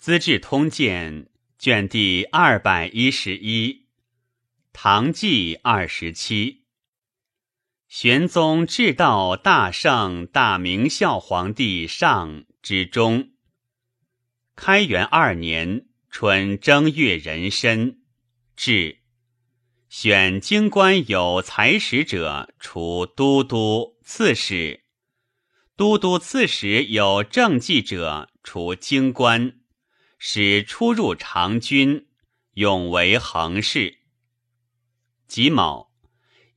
[0.00, 1.24] 资治通鉴》
[1.58, 3.84] 卷第二百一十一，
[4.72, 6.64] 唐纪二十七，
[7.86, 13.32] 玄宗至道大圣大明孝皇帝上之中。
[14.56, 18.00] 开元二年春正月壬申，
[18.56, 19.00] 至，
[19.90, 24.80] 选京官有才识者，除都督、刺史；
[25.76, 29.59] 都督、刺史有政绩者，除京官。
[30.22, 32.06] 使出入长军，
[32.52, 34.00] 永为恒事。
[35.26, 35.92] 己卯，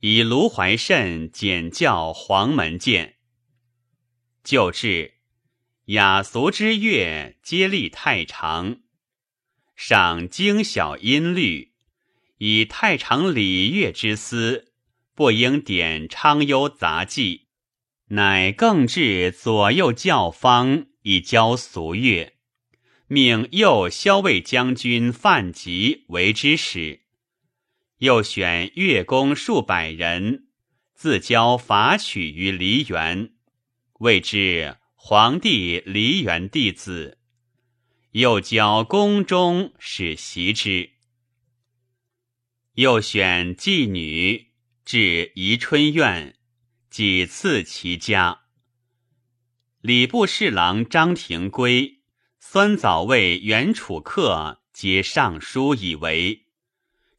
[0.00, 3.16] 以卢怀慎简教黄门监。
[4.44, 5.14] 旧制，
[5.86, 8.82] 雅俗之乐，皆立太常。
[9.74, 11.72] 赏精小音律，
[12.36, 14.74] 以太常礼乐之司，
[15.14, 17.46] 不应点昌幽杂技，
[18.08, 22.33] 乃更置左右教坊，以教俗乐。
[23.14, 27.02] 命右骁卫将军范吉为之使，
[27.98, 30.48] 又选乐工数百人，
[30.94, 33.32] 自教法曲于梨园，
[34.00, 37.18] 谓之皇帝梨园弟子。
[38.10, 40.90] 又教宫中使习之。
[42.72, 44.48] 又选妓女
[44.84, 46.34] 至宜春院，
[46.90, 48.40] 几次其家。
[49.80, 51.93] 礼部侍郎张廷圭。
[52.54, 56.44] 酸枣味原楚客皆上书以为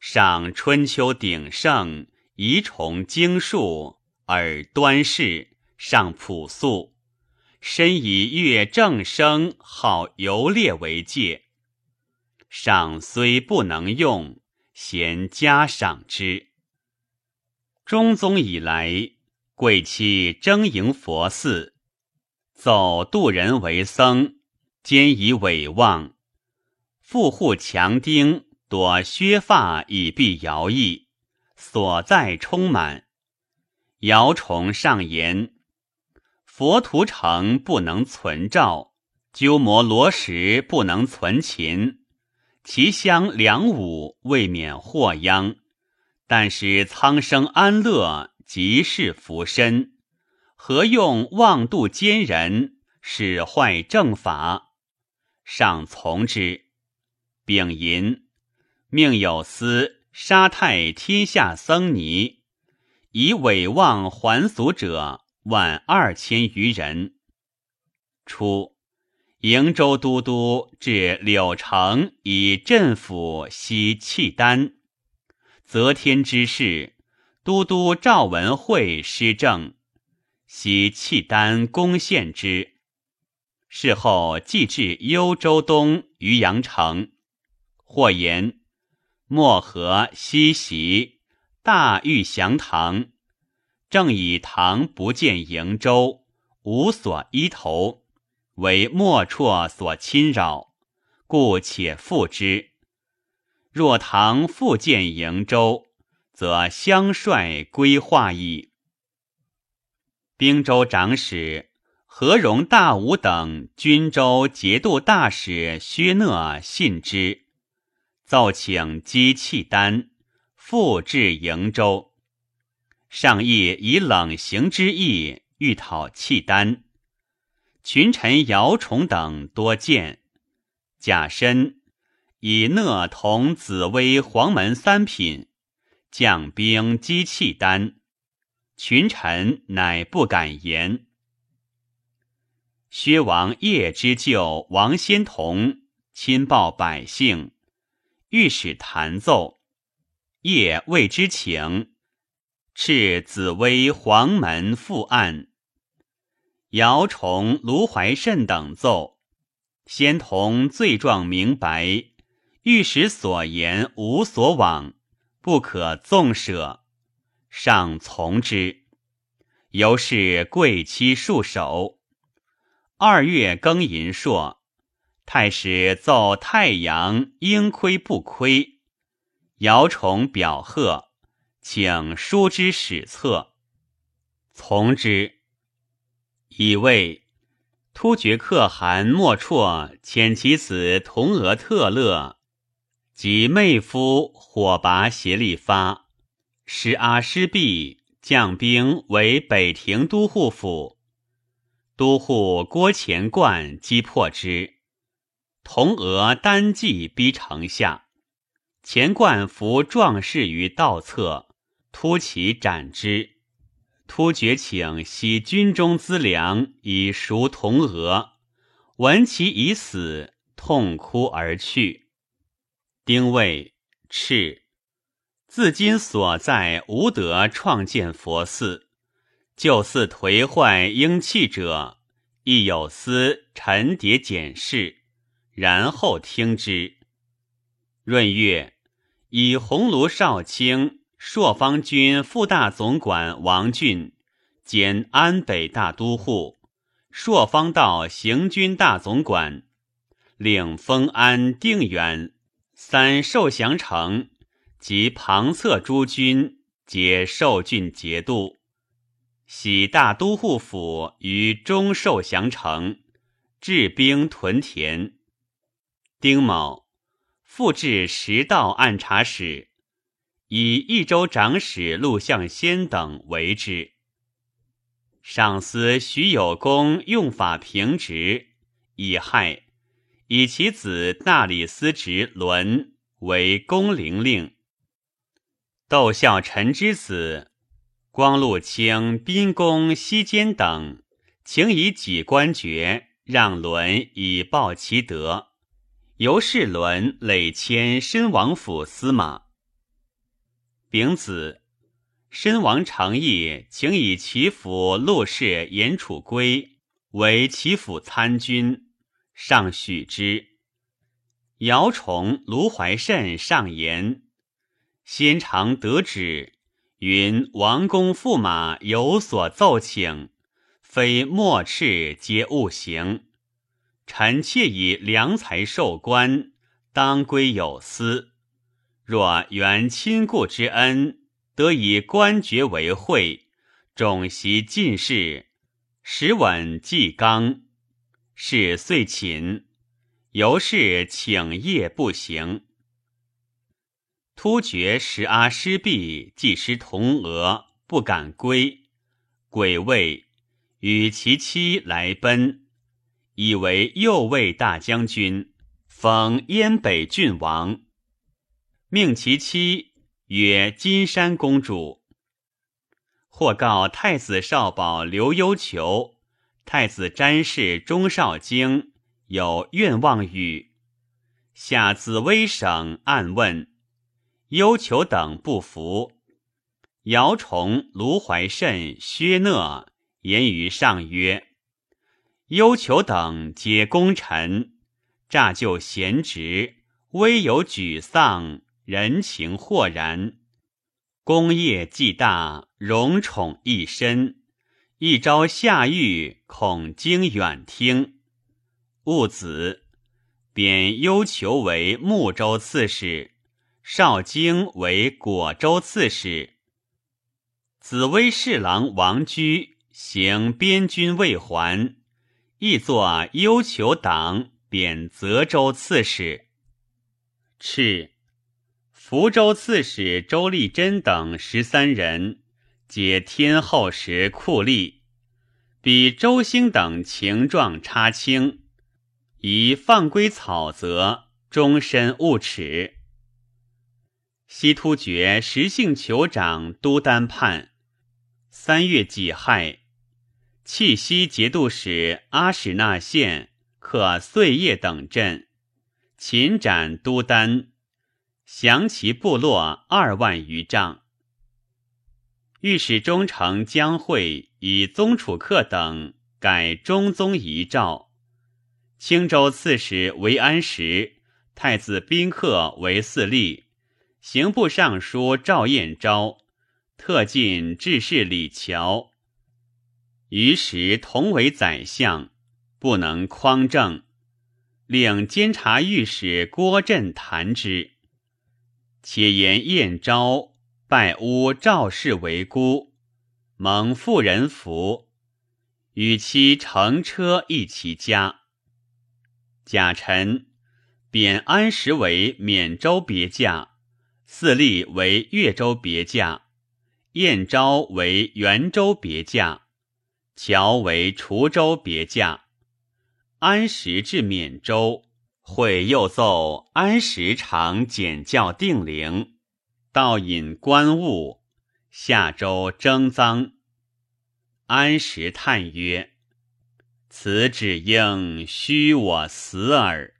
[0.00, 2.06] 赏春秋鼎盛，
[2.36, 6.94] 宜崇经术，而端士尚朴素，
[7.60, 11.42] 深以乐正声好游猎为戒。
[12.48, 14.40] 赏虽不能用，
[14.72, 16.46] 贤加赏之。
[17.84, 19.10] 中宗以来，
[19.54, 21.74] 贵戚征迎佛寺，
[22.54, 24.35] 奏度人为僧。
[24.86, 26.12] 兼以伟望，
[27.00, 31.08] 富户强丁躲削发以避徭役，
[31.56, 33.06] 所在充满。
[34.02, 35.54] 姚崇上言：
[36.44, 38.92] 佛图城不能存照，
[39.32, 42.04] 鸠摩罗什不能存秦，
[42.62, 45.56] 其乡良武未免祸殃。
[46.28, 49.94] 但使苍生安乐，即是福身，
[50.54, 54.62] 何用妄度奸人，使坏正法？
[55.46, 56.64] 上从之，
[57.44, 58.24] 丙寅，
[58.88, 62.40] 命有司杀太天下僧尼，
[63.12, 67.14] 以伪望还俗者万二千余人。
[68.26, 68.74] 初，
[69.42, 74.74] 瀛州都督至柳城以镇抚西契丹，
[75.64, 76.96] 则天之事，
[77.44, 79.74] 都督赵文惠施政，
[80.48, 82.75] 西契丹攻陷之。
[83.68, 87.12] 事后寄至幽州东渔阳城，
[87.76, 88.60] 或言
[89.26, 91.20] 漠河西袭，
[91.62, 93.06] 大欲降唐，
[93.90, 96.24] 正以唐不见瀛州，
[96.62, 98.04] 无所依投，
[98.54, 100.72] 为莫辍所侵扰，
[101.26, 102.70] 故且复之。
[103.72, 105.88] 若唐复见瀛州，
[106.32, 108.70] 则相率归化矣。
[110.36, 111.65] 兵州长史。
[112.18, 117.42] 何荣大武等均州节度大使薛讷信之，
[118.24, 120.08] 奏请击契丹，
[120.54, 122.14] 复至瀛州。
[123.10, 126.84] 上意以冷行之意，欲讨契丹。
[127.84, 130.20] 群臣姚崇等多见，
[130.98, 131.82] 贾深
[132.40, 135.48] 以讷同紫薇黄门三品，
[136.10, 137.96] 将兵击契丹。
[138.74, 141.05] 群臣乃不敢言。
[142.88, 145.82] 薛王业之舅王仙同
[146.12, 147.50] 亲报百姓，
[148.30, 149.60] 御史弹奏，
[150.42, 151.92] 叶为之请，
[152.74, 155.48] 敕紫薇黄门复案。
[156.70, 159.18] 姚崇、卢怀慎等奏，
[159.86, 162.04] 仙同罪状明白，
[162.62, 164.94] 御史所言无所往，
[165.40, 166.84] 不可纵舍，
[167.50, 168.84] 上从之。
[169.72, 171.95] 由是贵戚束手。
[172.98, 174.62] 二月庚寅朔，
[175.26, 178.78] 太史奏太阳应亏不亏，
[179.58, 181.10] 姚崇表贺，
[181.60, 183.52] 请书之史册，
[184.54, 185.40] 从之。
[186.48, 187.26] 以为
[187.92, 192.38] 突厥可汗莫绰遣其子同额特勒
[193.12, 196.06] 及妹夫火拔协力发，
[196.64, 200.95] 使阿师毕将兵为北庭都护府。
[201.96, 204.74] 都护郭前冠击破之，
[205.64, 208.08] 同额单骑逼城下，
[208.82, 211.48] 钱冠扶壮士于道侧，
[211.92, 213.36] 突其斩之。
[214.06, 218.32] 突厥请悉军中资粮以赎同额，
[218.96, 222.10] 闻其已死，痛哭而去。
[223.06, 223.74] 丁未，
[224.10, 224.60] 敕。
[225.48, 228.85] 自今所在无得创建佛寺，
[229.56, 231.98] 旧似颓坏应弃者，
[232.44, 234.98] 亦有司陈迭检视，
[235.52, 236.96] 然后听之。
[238.04, 238.74] 闰月，
[239.30, 244.12] 以鸿胪少卿、朔方军副大总管王俊
[244.62, 246.58] 兼安北大都护、
[247.10, 249.62] 朔方道行军大总管，
[250.36, 252.34] 领封安定远
[252.74, 254.28] 三受降城。
[254.78, 258.58] 及旁侧诸军皆受郡节度，
[259.46, 262.98] 徙大都护府于中寿降城，
[263.60, 265.14] 治兵屯田。
[266.20, 266.86] 丁卯，
[267.44, 269.68] 复置十道按察使，
[270.48, 273.92] 以益州长史陆象先等为之。
[275.22, 278.48] 上司徐有功用法平直，
[278.96, 279.64] 以害，
[280.26, 284.56] 以其子大理司职伦为公陵令。
[285.88, 287.52] 窦孝臣之子
[288.16, 291.02] 光禄卿宾公西监等，
[291.44, 295.48] 请以己官爵让伦以报其德。
[296.16, 299.42] 由是伦累迁申王府司马。
[300.88, 301.60] 丙子，
[302.30, 306.78] 申王成义请以齐府陆氏严楚归
[307.10, 308.86] 为齐府参军，
[309.34, 310.56] 上许之。
[311.58, 314.22] 姚崇、卢怀慎上言。
[315.04, 316.54] 先常得旨，
[317.00, 320.30] 云王公驸马有所奏请，
[320.80, 323.24] 非莫斥皆勿行。
[324.06, 326.52] 臣妾以良才受官，
[326.94, 328.32] 当归有司。
[329.04, 331.18] 若缘亲故之恩，
[331.54, 333.48] 得以官爵为惠，
[333.94, 335.46] 种习进士，
[336.02, 337.62] 时稳纪刚，
[338.34, 339.66] 事遂寝。
[340.32, 342.65] 由是请业不行。
[344.36, 348.82] 突厥十阿失毕，既失铜额，不敢归。
[349.48, 350.26] 鬼位
[350.80, 352.66] 与其妻来奔，
[353.36, 355.54] 以为右卫大将军，
[355.88, 357.80] 封燕北郡王，
[358.90, 359.94] 命其妻
[360.26, 362.02] 曰金山公主。
[363.28, 366.16] 或告太子少保刘幽求、
[366.66, 368.92] 太子詹事钟少京
[369.28, 370.72] 有愿望语，
[371.54, 373.72] 下紫微省暗问。
[374.50, 376.12] 幽求等不服，
[377.02, 379.88] 姚崇、卢怀慎、薛讷
[380.20, 381.48] 言于上曰
[382.48, 384.74] ：“幽求等皆功臣，
[385.28, 386.76] 诈就贤职，
[387.10, 390.34] 微有沮丧，人情豁然。
[391.24, 394.42] 功业既大，荣宠亦深，
[394.98, 398.20] 一朝下狱，恐惊远听。
[399.06, 399.86] 戊子，
[400.52, 403.32] 贬幽求为睦州刺史。”
[403.88, 406.54] 少京为果州刺史，
[407.78, 411.94] 紫薇侍郎王居行边军未还，
[412.58, 416.46] 亦作幽求党贬泽州刺史。
[417.60, 418.10] 敕
[418.90, 422.40] 福州刺史周立珍等十三人，
[422.88, 424.94] 皆天后时酷吏，
[425.80, 428.62] 比周兴等情状差轻，
[429.42, 432.95] 宜放归草泽，终身勿耻。
[434.46, 437.72] 西突厥实姓酋长都丹判，
[438.48, 439.80] 三月己亥，
[440.64, 443.50] 契西节度使阿史那县
[443.80, 445.48] 克碎叶等镇，
[446.16, 447.72] 擒斩都丹，
[448.44, 451.02] 降其部落二万余丈。
[452.60, 458.12] 御史中丞姜惠以宗楚客等改中宗遗诏，
[458.98, 461.16] 青州刺史韦安石、
[461.56, 463.65] 太子宾客为四吏。
[464.28, 466.38] 刑部尚书赵彦昭
[466.98, 469.10] 特进致仕李峤，
[470.30, 472.30] 于时同为宰相，
[472.80, 474.02] 不能匡正，
[474.88, 477.92] 令监察御史郭振弹之。
[479.00, 480.56] 且言彦昭
[480.88, 482.96] 拜诬赵氏为姑，
[483.56, 485.08] 蒙妇人服，
[485.92, 488.40] 与其乘车诣其家。
[489.64, 490.48] 贾臣
[491.12, 493.74] 贬安石为缅州别驾。
[494.28, 496.42] 四吏为越州别驾，
[497.12, 499.68] 燕昭为元州别驾，
[500.34, 502.46] 乔为滁州别驾。
[503.38, 505.04] 安石至缅州，
[505.40, 509.36] 会又奏安时常简教定陵，
[509.92, 511.44] 道引官物，
[511.88, 513.52] 下周征赃。
[514.66, 516.14] 安时叹曰
[517.08, 520.14] ：“此只应虚我死耳。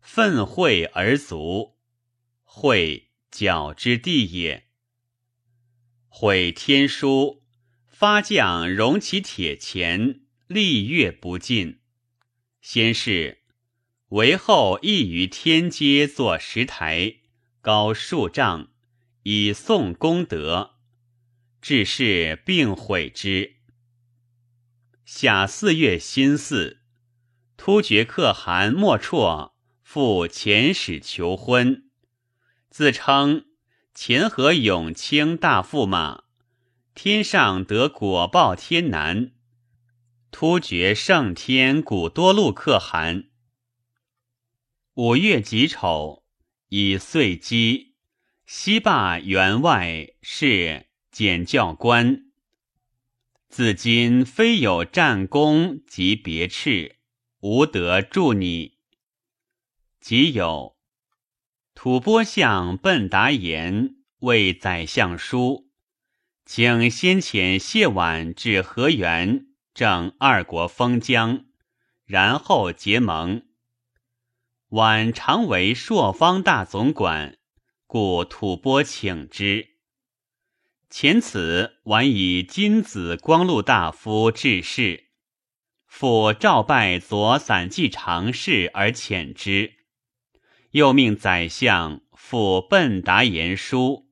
[0.00, 1.76] 愤会而卒，
[2.42, 3.05] 会
[3.36, 4.64] 矫之地也。
[6.08, 7.42] 毁天书，
[7.86, 11.80] 发将容其铁钱，历月不尽。
[12.62, 13.42] 先是。”
[14.10, 17.16] 为后亦于天阶作石台，
[17.60, 18.68] 高数丈，
[19.24, 20.76] 以颂功德。
[21.60, 23.56] 至是并毁之。
[25.04, 26.78] 夏四月辛巳，
[27.56, 31.85] 突厥可汗莫绰赴遣使求婚，
[32.76, 33.46] 自称
[33.94, 36.24] 前河永清大驸马，
[36.94, 39.32] 天上得果报天南。
[40.30, 43.30] 突厥圣天古多禄可汗。
[44.92, 46.26] 五月己丑，
[46.68, 47.94] 以岁基
[48.44, 52.26] 西坝员外是检教官。
[53.48, 56.96] 自今非有战功及别斥，
[57.40, 58.76] 无得助你。
[59.98, 60.75] 即有
[61.76, 65.68] 吐蕃相奔达言为宰相书，
[66.46, 71.44] 请先遣谢婉至河源，正二国封疆，
[72.06, 73.42] 然后结盟。
[74.70, 77.36] 晚常为朔方大总管，
[77.86, 79.68] 故吐蕃请之。
[80.88, 85.10] 前此晚以金子光禄大夫致仕，
[85.86, 89.75] 复召拜左散骑常侍而遣之。
[90.76, 94.10] 又命宰相复奔达言书，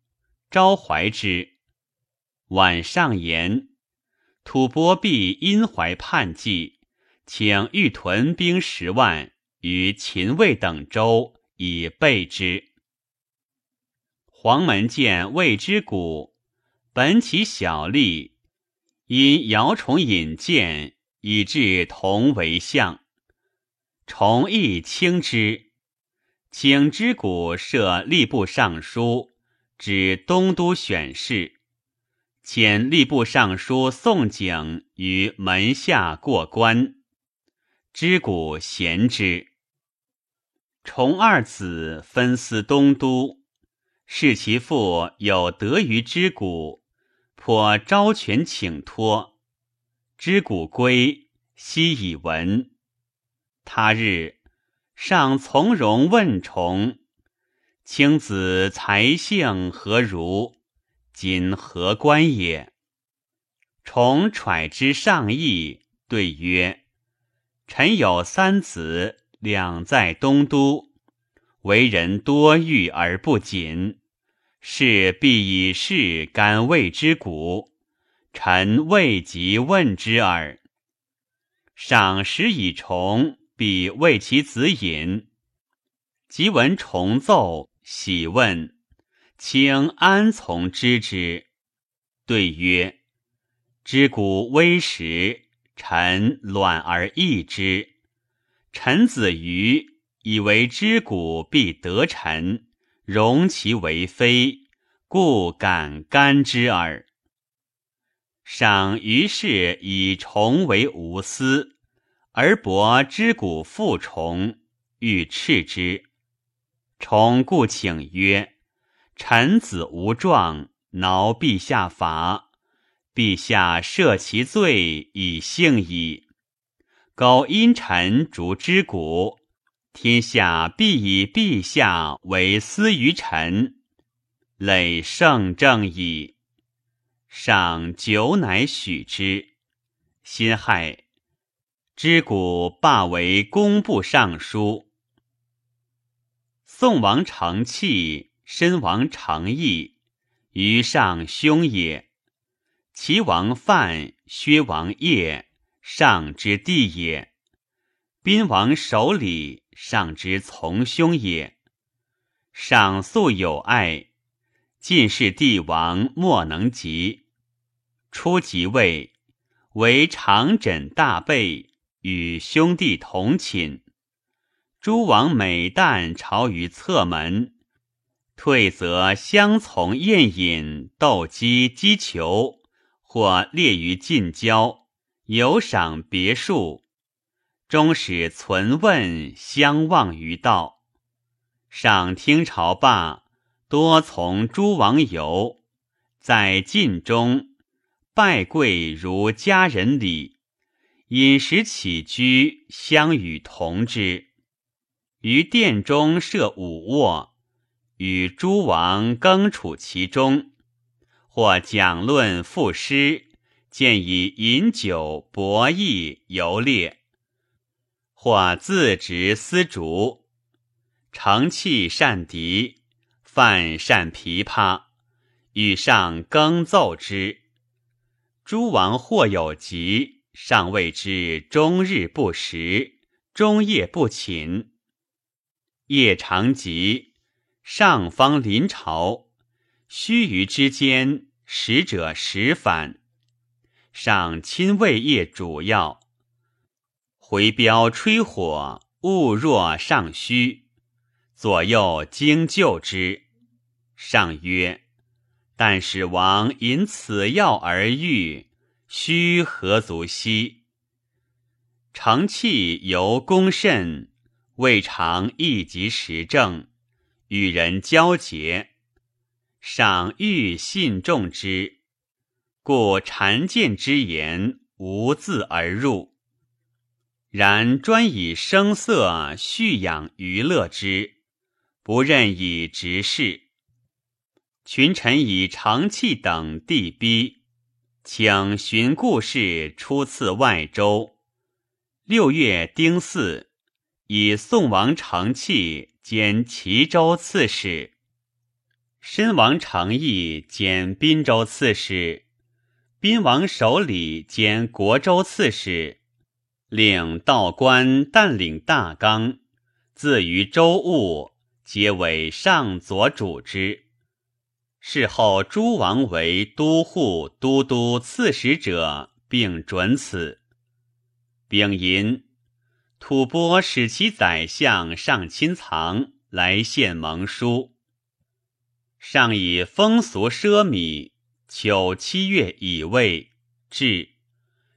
[0.50, 1.58] 招怀之。
[2.48, 3.68] 晚上言，
[4.44, 6.80] 吐蕃必因怀叛计，
[7.26, 9.32] 请欲屯兵十万。
[9.60, 12.72] 于秦魏等州以备之。
[14.24, 16.34] 黄门见魏之谷，
[16.94, 18.36] 本起小吏，
[19.08, 23.04] 因姚崇引荐，以致同为相。
[24.06, 25.72] 崇亦轻之，
[26.56, 29.34] 请知谷设吏部尚书，
[29.76, 31.54] 指东都选事，
[32.44, 36.94] 遣吏部尚书宋景于门下过关，
[37.92, 39.48] 知谷贤之。
[40.84, 43.40] 崇二子分司东都，
[44.06, 46.84] 视其父有德于知谷，
[47.34, 49.40] 颇招权请托。
[50.16, 52.70] 知谷归，悉以闻。
[53.64, 54.36] 他日
[54.94, 56.98] 上从容问崇
[57.84, 60.56] ：“卿子才性何如？
[61.12, 62.72] 今何官也？”
[63.84, 66.84] 崇揣之上意，对曰
[67.66, 70.88] ：“臣有三子。”两在东都，
[71.60, 73.98] 为人多欲而不谨，
[74.58, 77.70] 是必以事甘为之谷。
[78.32, 80.60] 臣未及问之耳。
[81.74, 85.28] 赏识以崇，彼为其子隐。
[86.28, 88.76] 即闻重奏，喜问
[89.38, 91.46] ：“卿安从知之？”
[92.26, 93.00] 对曰
[93.84, 95.42] ：“知谷微时，
[95.76, 97.90] 臣卵而易之。”
[98.72, 102.66] 臣子愚以为知古必得臣，
[103.04, 104.62] 容其为非，
[105.06, 107.06] 故敢干之耳。
[108.42, 111.73] 赏于是以崇为无私，
[112.36, 114.58] 而伯知古复崇，
[114.98, 116.10] 欲斥之。
[116.98, 118.54] 崇故请曰
[119.14, 122.50] ：“臣子无状，挠陛下法，
[123.14, 126.26] 陛下赦其罪，以幸矣。”
[127.14, 129.38] 苟因臣逐之谷，
[129.92, 133.76] 天下必以陛下为私于臣，
[134.56, 136.34] 累圣正矣。
[137.28, 139.50] 上久乃许之。
[140.24, 141.03] 辛亥，
[141.96, 144.90] 知古罢为工部尚书。
[146.66, 149.96] 宋王承器，申王承义，
[150.50, 152.10] 于上兄也。
[152.92, 155.50] 齐王范，薛王业。
[155.80, 157.32] 上之弟也，
[158.22, 161.58] 宾王守礼，上之从兄也。
[162.52, 164.06] 上素有爱，
[164.80, 167.26] 晋世帝王莫能及。
[168.10, 169.12] 初即位，
[169.74, 171.73] 为长枕大备，
[172.04, 173.80] 与兄弟同寝。
[174.78, 177.54] 诸王每旦朝于侧门，
[178.36, 182.60] 退则相从宴饮，斗鸡击球，
[183.00, 184.86] 或列于近郊。
[185.24, 186.84] 有赏别墅，
[187.68, 190.82] 终始存问相望于道。
[191.70, 193.22] 上听朝罢，
[193.70, 195.62] 多从诸王游，
[196.20, 197.54] 在晋中
[198.12, 200.33] 拜跪如家人礼，
[201.14, 204.30] 饮食起居相与同之。
[205.20, 207.36] 于殿中设五卧，
[207.98, 210.50] 与诸王更处其中，
[211.28, 213.26] 或讲论赋诗，
[213.70, 217.02] 见以饮酒博弈游猎，
[218.12, 220.26] 或自执丝竹，
[221.12, 222.82] 成器善笛，
[223.22, 224.86] 泛善琵琶，
[225.52, 227.42] 与上更奏之。
[228.44, 232.98] 诸王或有疾，上谓之终日不食，
[233.32, 234.72] 终夜不寝。
[235.86, 237.14] 夜长极，
[237.62, 239.28] 上方临朝，
[239.86, 243.00] 须臾之间，使者使返。
[243.92, 246.00] 上亲卫夜主要，
[247.16, 250.66] 回标吹火，勿若上虚。
[251.36, 253.22] 左右惊救之。
[253.94, 254.82] 上曰
[255.54, 258.48] ：“但使王因此药而愈，
[258.96, 260.66] 须何足惜？”
[261.92, 264.12] 承器由公甚。
[264.54, 266.68] 未尝一及时政，
[267.26, 268.70] 与人交结，
[269.60, 271.80] 赏欲信重之，
[272.62, 276.14] 故谗见之言无自而入。
[277.30, 281.16] 然专以声色蓄养娱乐之，
[281.82, 283.48] 不任以直事。
[284.64, 287.42] 群臣以长气等地逼，
[288.06, 291.16] 请寻故事出次外州。
[292.04, 293.46] 六月丁巳。
[294.08, 297.94] 以宋王承器兼齐州刺史，
[299.00, 302.26] 申王承义兼滨州刺史，
[303.00, 306.00] 滨王守礼兼国州刺史，
[306.68, 309.38] 领道官但领大纲，
[309.94, 311.32] 自于州务，
[311.64, 313.83] 皆为上左主之。
[314.86, 320.42] 事后诸王为都护、都督、刺史者，并准此。
[321.48, 322.26] 丙寅。
[323.00, 327.74] 吐蕃使其宰相上亲藏来献盟书，
[328.98, 331.12] 上以风俗奢靡，
[331.48, 333.30] 求七月已未
[333.70, 334.10] 至，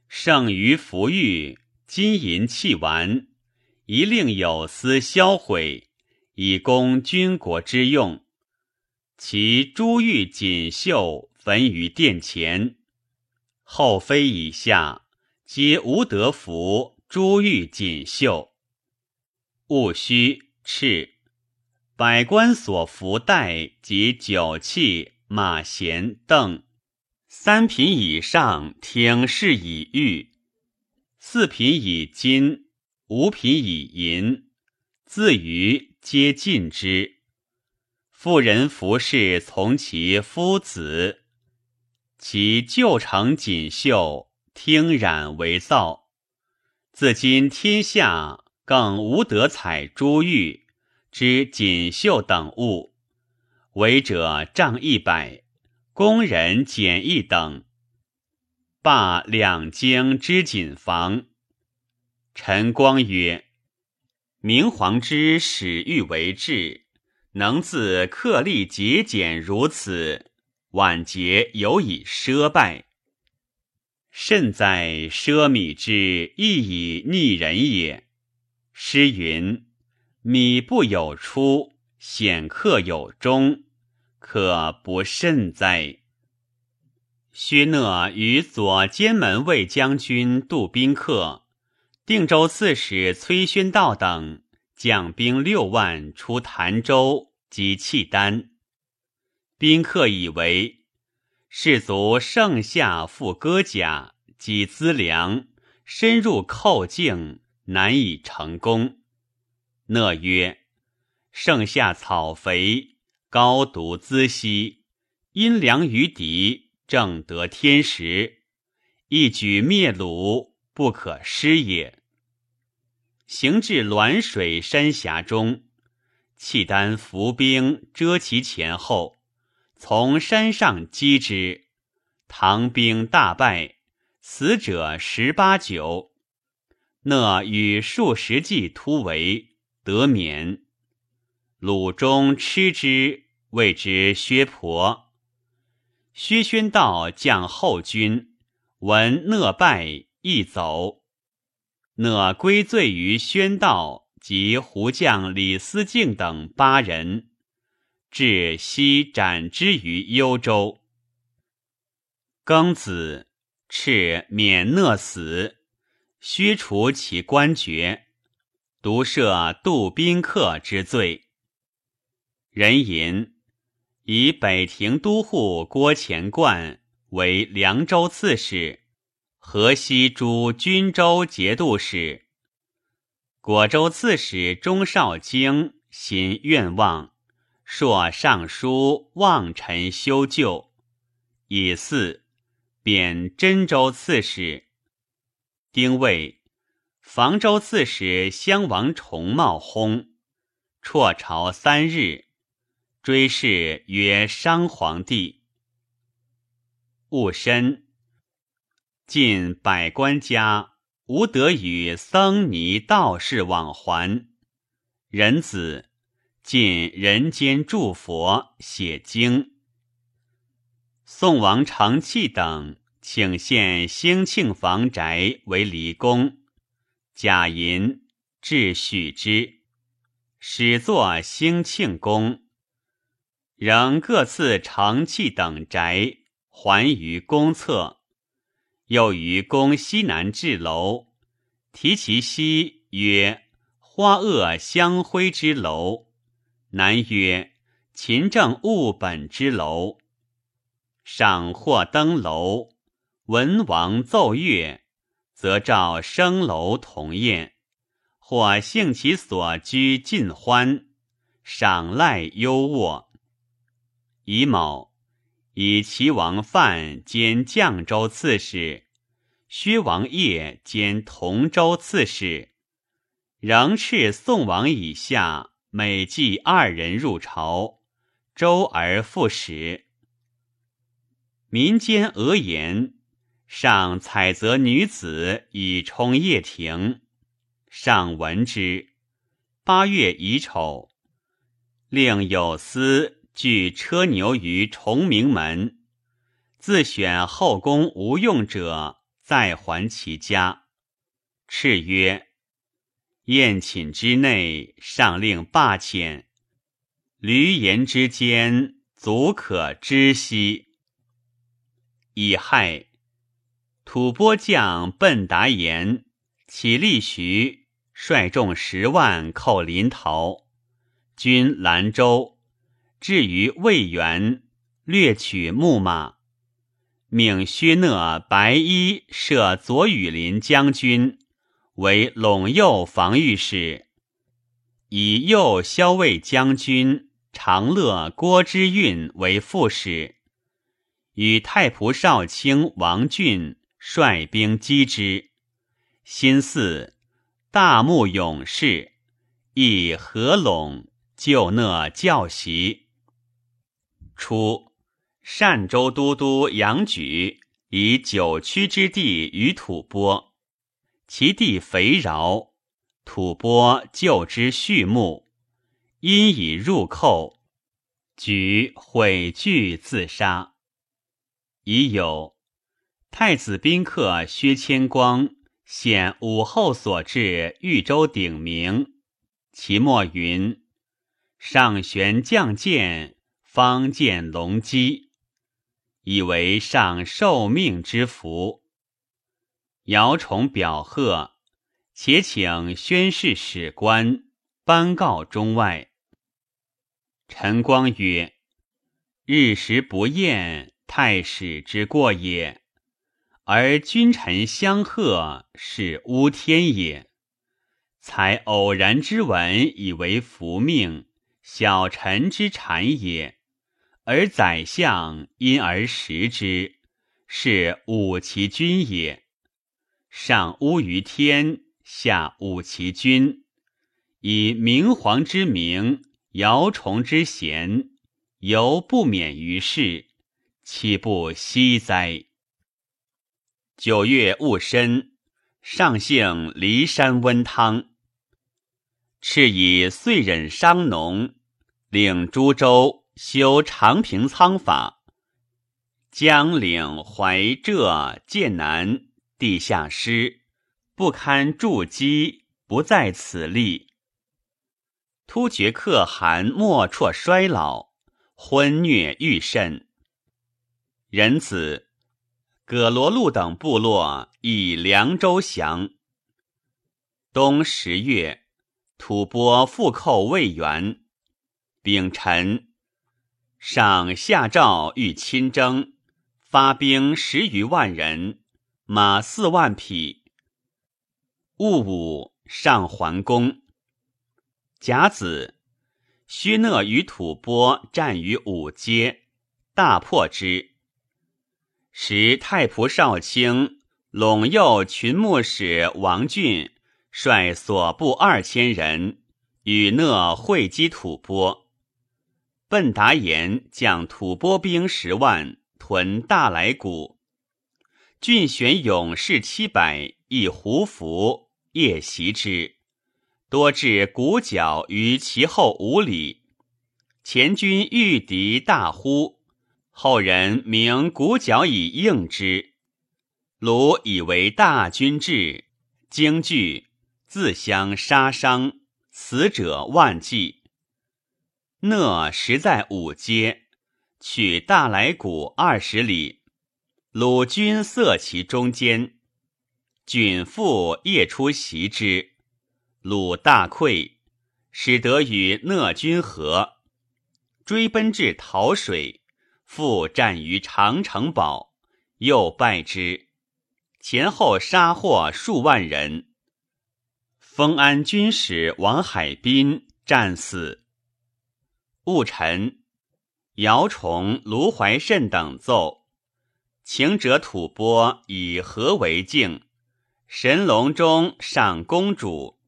[0.08, 3.26] 剩余服玉金银器玩，
[3.84, 5.90] 一令有司销毁，
[6.34, 8.24] 以供军国之用。
[9.18, 12.76] 其珠玉锦绣焚于殿前，
[13.64, 15.06] 后妃以下
[15.44, 16.96] 皆无得服。
[17.08, 18.52] 珠玉锦绣，
[19.68, 21.14] 戊戌赤，
[21.96, 26.62] 百官所服带及酒器、马衔、凳，
[27.26, 30.34] 三品以上挺饰以玉，
[31.18, 32.66] 四品以金，
[33.06, 34.50] 五品以银，
[35.06, 37.17] 自余皆尽之。
[38.20, 41.22] 妇人服饰从其夫子，
[42.18, 46.08] 其旧承锦绣，听染为造。
[46.90, 50.66] 自今天下更无得采珠玉
[51.12, 52.96] 之锦绣等物，
[53.74, 55.44] 为者丈一百，
[55.92, 57.62] 工人简一等。
[58.82, 61.26] 罢两京之锦房。
[62.34, 63.44] 陈光曰
[64.42, 66.87] ：“明皇之始欲为治，
[67.38, 70.26] 能自克力节俭如此，
[70.72, 72.84] 晚节有以奢败。”
[74.10, 78.04] 甚哉奢靡之亦以逆人也。
[78.72, 79.66] 诗云
[80.22, 83.62] ：“米不有出，显客有终，
[84.18, 85.98] 可不甚哉？”
[87.32, 91.44] 薛讷与左监门卫将军杜宾客、
[92.04, 94.42] 定州刺史崔宣道等
[94.74, 98.50] 将兵六万出潭州及契丹。
[99.56, 100.76] 宾客以为。
[101.50, 105.48] 士卒盛夏复割甲及资粮，
[105.82, 108.98] 深入寇境，难以成功。
[109.86, 110.66] 讷曰
[111.32, 112.98] ：“盛夏草肥，
[113.30, 114.84] 高独资稀，
[115.32, 118.42] 阴凉于敌，正得天时，
[119.08, 122.02] 一举灭鲁，不可失也。”
[123.26, 125.64] 行至滦水山峡中，
[126.38, 129.18] 契丹伏兵遮其前后。
[129.76, 131.66] 从山上击之，
[132.26, 133.76] 唐兵大败，
[134.20, 136.12] 死者十八九。
[137.02, 140.62] 讷与数十骑突围，得免。
[141.58, 145.12] 鲁中吃之，谓之薛婆。
[146.12, 148.34] 薛宣道将后军，
[148.80, 151.04] 闻讷败，亦走。
[151.94, 157.30] 讷归罪于宣道及胡将李思敬等八人，
[158.10, 160.82] 至西斩之于幽州。
[162.44, 163.28] 庚子，
[163.68, 165.58] 敕免讷死，
[166.20, 168.06] 削除其官爵，
[168.80, 171.28] 独赦杜宾客之罪。
[172.50, 173.34] 人吟。
[174.10, 178.84] 以北庭都护郭乾冠为凉州刺史，
[179.36, 182.27] 河西诸军州节度使。
[183.48, 187.14] 果州刺史钟少京心愿望，
[187.64, 190.70] 朔上书望臣修旧，
[191.46, 192.26] 以四
[192.82, 194.68] 贬真州刺史。
[195.72, 196.42] 丁未，
[197.00, 200.08] 房州刺史襄王重茂薨，
[200.82, 202.26] 辍朝三日。
[203.00, 205.44] 追谥曰商皇帝。
[207.08, 207.86] 戊申，
[209.06, 210.74] 晋百官家
[211.08, 214.28] 无得与僧尼道士往还。
[215.08, 215.88] 仁子，
[216.42, 219.52] 尽人间祝佛写经。
[221.06, 226.36] 宋王承器等请献兴庆房宅为离宫，
[227.14, 228.06] 贾银
[228.42, 229.60] 至许之，
[230.38, 232.42] 始作兴庆宫。
[233.56, 236.18] 仍各赐承器等宅，
[236.50, 237.97] 还于宫侧。
[238.88, 241.08] 又于宫西南置楼，
[241.72, 243.42] 题其西曰
[243.78, 246.06] “花萼香辉之楼”，
[246.72, 247.52] 南曰
[247.92, 249.98] “勤政务本之楼”。
[251.04, 252.70] 赏或登楼，
[253.26, 254.80] 文王奏乐，
[255.34, 257.52] 则召升楼同宴；
[258.18, 260.86] 或幸其所居尽欢，
[261.44, 263.08] 赏赖优渥。
[264.24, 264.94] 乙卯，
[265.60, 268.84] 以齐王范兼绛州刺史，
[269.48, 272.50] 薛王业兼同州刺史，
[273.40, 277.80] 仍敕宋王以下每季二人入朝，
[278.36, 279.86] 周而复始。
[281.48, 282.94] 民间讹言，
[283.48, 287.00] 上采择女子以充掖庭，
[287.68, 288.90] 上闻之。
[289.64, 290.88] 八月乙丑，
[291.88, 293.17] 令有司。
[293.38, 295.78] 据车牛于崇明门，
[296.58, 300.64] 自选后宫无用者，再还其家。
[301.48, 302.30] 敕曰：
[303.26, 306.24] 宴寝之内，上令罢遣。
[307.20, 310.70] 闾阎之间，足可知悉。
[312.14, 312.86] 乙亥，
[313.84, 316.06] 吐蕃将奔达言
[316.48, 320.48] 起立徐，率众十万寇临洮，
[321.16, 322.37] 军兰州。
[323.00, 324.42] 至于魏源，
[324.84, 326.14] 略取木马，
[327.08, 331.18] 命薛讷白衣设左羽林将军
[331.76, 333.86] 为陇右防御使，
[334.88, 340.16] 以右骁卫将军长乐郭之运为副使，
[341.14, 345.30] 与太仆少卿王俊率兵击之。
[346.02, 346.96] 新四
[347.50, 348.92] 大木勇士，
[349.54, 352.87] 亦合陇救讷教习。
[354.18, 354.72] 初，
[355.22, 360.32] 善州都督杨举以九曲之地于吐蕃，
[361.06, 362.52] 其地肥饶，
[363.04, 365.28] 吐蕃就之畜牧，
[366.00, 367.40] 因以入寇，
[368.16, 370.54] 举毁惧自杀。
[371.62, 372.36] 已有
[373.12, 375.30] 太子宾客薛谦光
[375.64, 378.94] 献武后所至豫州鼎名，
[379.52, 380.64] 其末云：
[381.38, 383.14] 上玄降剑。
[383.50, 385.10] 方见隆基，
[386.02, 388.62] 以为上受命之福。
[389.84, 391.32] 姚崇表贺，
[391.94, 394.24] 且请宣誓史官
[394.64, 395.92] 颁告中外。
[397.26, 398.34] 陈光曰
[399.24, 402.60] ：“日食不厌，太史之过也；
[403.44, 407.10] 而君臣相贺，是乌天也。
[408.02, 411.08] 才偶然之闻，以为福命，
[411.40, 413.36] 小臣之谄也。”
[414.10, 416.76] 而宰相因而食之，
[417.26, 419.24] 是侮其君也。
[420.08, 423.44] 上污于天，下侮其君，
[424.20, 426.00] 以明皇之名，
[426.32, 427.90] 姚崇之贤，
[428.38, 430.06] 犹不免于世，
[430.62, 432.24] 岂不惜哉？
[433.76, 435.12] 九月戊申，
[435.60, 437.90] 上幸骊山温汤，
[439.20, 441.34] 敕以岁忍商农，
[441.90, 443.04] 领诸州。
[443.20, 445.02] 修长平仓法，
[446.12, 450.42] 江岭、淮浙、剑南地下师，
[450.94, 453.88] 不堪筑基，不在此立。
[455.26, 457.88] 突厥可汗莫辍衰老，
[458.36, 459.88] 昏虐愈甚。
[461.10, 461.88] 仁子
[462.64, 465.90] 葛罗路等部落以凉州降。
[467.32, 468.44] 冬十月，
[468.96, 471.00] 吐蕃复寇魏元。
[471.82, 472.67] 丙辰，
[473.58, 475.94] 上下诏欲亲征，
[476.40, 478.38] 发兵十余万人，
[478.86, 480.22] 马四万匹。
[481.56, 483.62] 戊午，上桓公。
[484.78, 485.56] 甲子，
[486.28, 489.22] 薛讷与吐蕃战于五街，
[489.74, 490.76] 大破之。
[491.90, 493.80] 时太仆少卿
[494.12, 496.70] 陇右群牧使王俊
[497.10, 499.22] 率所部二千人
[499.64, 501.67] 与讷会击吐蕃。
[502.68, 507.18] 笨达言将吐蕃兵十万屯大来谷，
[508.20, 512.76] 郡选勇士七百，以胡服夜袭之。
[513.48, 516.42] 多至鼓角于其后五里，
[517.24, 519.40] 前军遇敌大呼，
[519.90, 522.74] 后人名鼓角以应之。
[523.58, 525.64] 鲁以为大军至，
[526.10, 526.88] 惊惧，
[527.26, 528.74] 自相杀伤，
[529.10, 530.57] 死者万计。
[531.80, 533.66] 讷实在五街，
[534.18, 536.42] 取大来谷二十里，
[537.12, 539.20] 鲁军塞其中间，
[540.04, 542.32] 郡父夜出袭之。
[543.00, 544.14] 鲁大溃，
[544.72, 546.78] 使得与讷军合，
[547.64, 549.22] 追奔至桃水，
[549.64, 551.76] 复战于长城堡，
[552.16, 553.28] 又败之，
[554.00, 556.32] 前后杀获数万人。
[557.38, 560.87] 丰安军使王海滨战死。
[562.08, 562.78] 戊辰，
[563.56, 566.06] 姚崇、卢怀慎等奏，
[566.82, 569.64] 请者吐蕃以和为境，
[570.26, 572.58] 神龙中上公主。